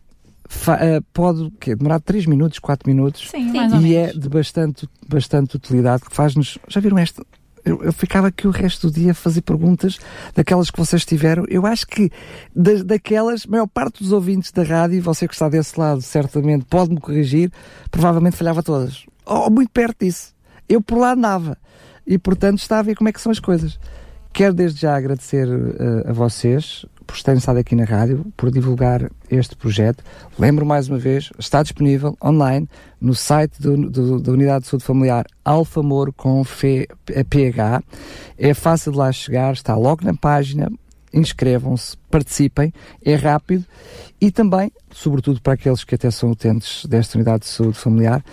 [0.49, 1.75] Uh, pode quê?
[1.75, 4.15] demorar 3 minutos, 4 minutos Sim, mais ou e menos.
[4.15, 6.57] é de bastante, bastante utilidade que faz-nos.
[6.67, 7.23] Já viram esta?
[7.65, 9.99] Eu, eu, ficava aqui o resto do dia a fazer perguntas
[10.33, 11.45] daquelas que vocês tiveram.
[11.47, 12.11] Eu acho que
[12.55, 16.65] da, daquelas, a maior parte dos ouvintes da rádio, você que está desse lado, certamente
[16.65, 17.51] pode-me corrigir,
[17.91, 19.05] provavelmente falhava todas.
[19.25, 20.33] Ou muito perto disso.
[20.67, 21.57] Eu por lá andava.
[22.05, 23.79] E portanto estava a ver como é que são as coisas.
[24.33, 29.09] Quero desde já agradecer uh, a vocês por terem estado aqui na rádio, por divulgar
[29.31, 30.03] este projeto.
[30.37, 32.69] Lembro mais uma vez, está disponível online
[33.01, 36.43] no site do, do, da Unidade de Saúde Familiar Alfamor com
[37.29, 37.81] PH.
[38.37, 40.71] É fácil de lá chegar, está logo na página.
[41.11, 42.71] Inscrevam-se, participem,
[43.03, 43.65] é rápido
[44.21, 48.23] e também, sobretudo para aqueles que até são utentes desta unidade de saúde familiar,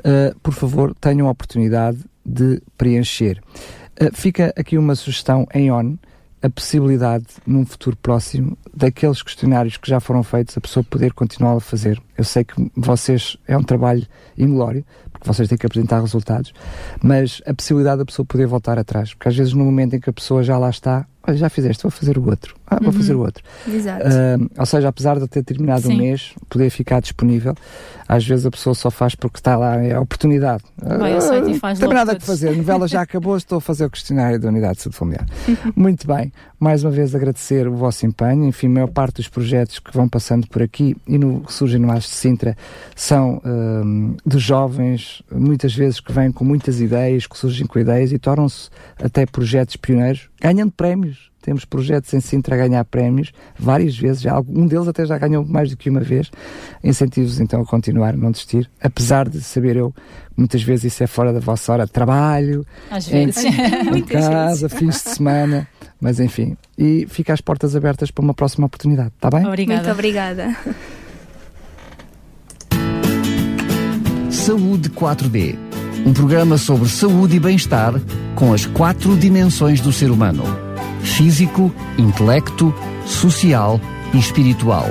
[0.00, 3.40] uh, por favor, tenham a oportunidade de preencher.
[3.98, 5.96] Uh, fica aqui uma sugestão em ON
[6.42, 11.56] a possibilidade, num futuro próximo, daqueles questionários que já foram feitos, a pessoa poder continuar
[11.56, 12.00] a fazer.
[12.16, 14.06] Eu sei que vocês é um trabalho
[14.38, 16.52] inglório, porque vocês têm que apresentar resultados,
[17.02, 20.08] mas a possibilidade da pessoa poder voltar atrás, porque às vezes no momento em que
[20.08, 22.54] a pessoa já lá está, olha, já fizeste, vou fazer o outro.
[22.66, 22.92] Ah, vou uhum.
[22.92, 23.42] fazer o outro.
[23.68, 24.04] Exato.
[24.04, 25.94] Uh, ou seja, apesar de ter terminado Sim.
[25.94, 27.54] um mês, poder ficar disponível,
[28.08, 30.62] às vezes a pessoa só faz porque está lá, é a oportunidade.
[30.76, 33.84] Vai, sei, faz não tem nada a fazer, a novela já acabou, estou a fazer
[33.84, 35.26] o questionário da Unidade de Saúde Familiar.
[35.74, 39.78] Muito bem, mais uma vez agradecer o vosso empenho, enfim, a maior parte dos projetos
[39.78, 42.56] que vão passando por aqui e no, que surgem no As de Sintra
[42.94, 48.12] são um, de jovens, muitas vezes que vêm com muitas ideias, que surgem com ideias
[48.12, 48.70] e tornam-se
[49.02, 51.09] até projetos pioneiros, ganhando prémios
[51.42, 55.44] temos projetos em Sintra a ganhar prémios várias vezes, já, um deles até já ganhou
[55.44, 56.30] mais do que uma vez.
[56.84, 59.94] Incentivos então a continuar, a não desistir, apesar de saber eu
[60.36, 63.44] muitas vezes isso é fora da vossa hora de trabalho, Às vezes.
[63.44, 63.50] em,
[63.98, 64.78] em casa, vezes.
[64.78, 65.68] fins de semana,
[66.00, 66.56] mas enfim.
[66.76, 69.46] E fica as portas abertas para uma próxima oportunidade, está bem?
[69.46, 69.82] Obrigada.
[69.82, 70.56] Muito obrigada.
[74.30, 75.70] Saúde 4D
[76.06, 77.92] um programa sobre saúde e bem-estar
[78.34, 80.69] com as quatro dimensões do ser humano
[81.02, 82.74] físico, intelecto,
[83.06, 83.80] social
[84.12, 84.86] e espiritual.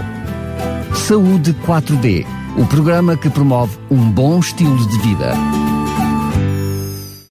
[0.93, 2.25] Saúde 4D,
[2.57, 5.33] o programa que promove um bom estilo de vida.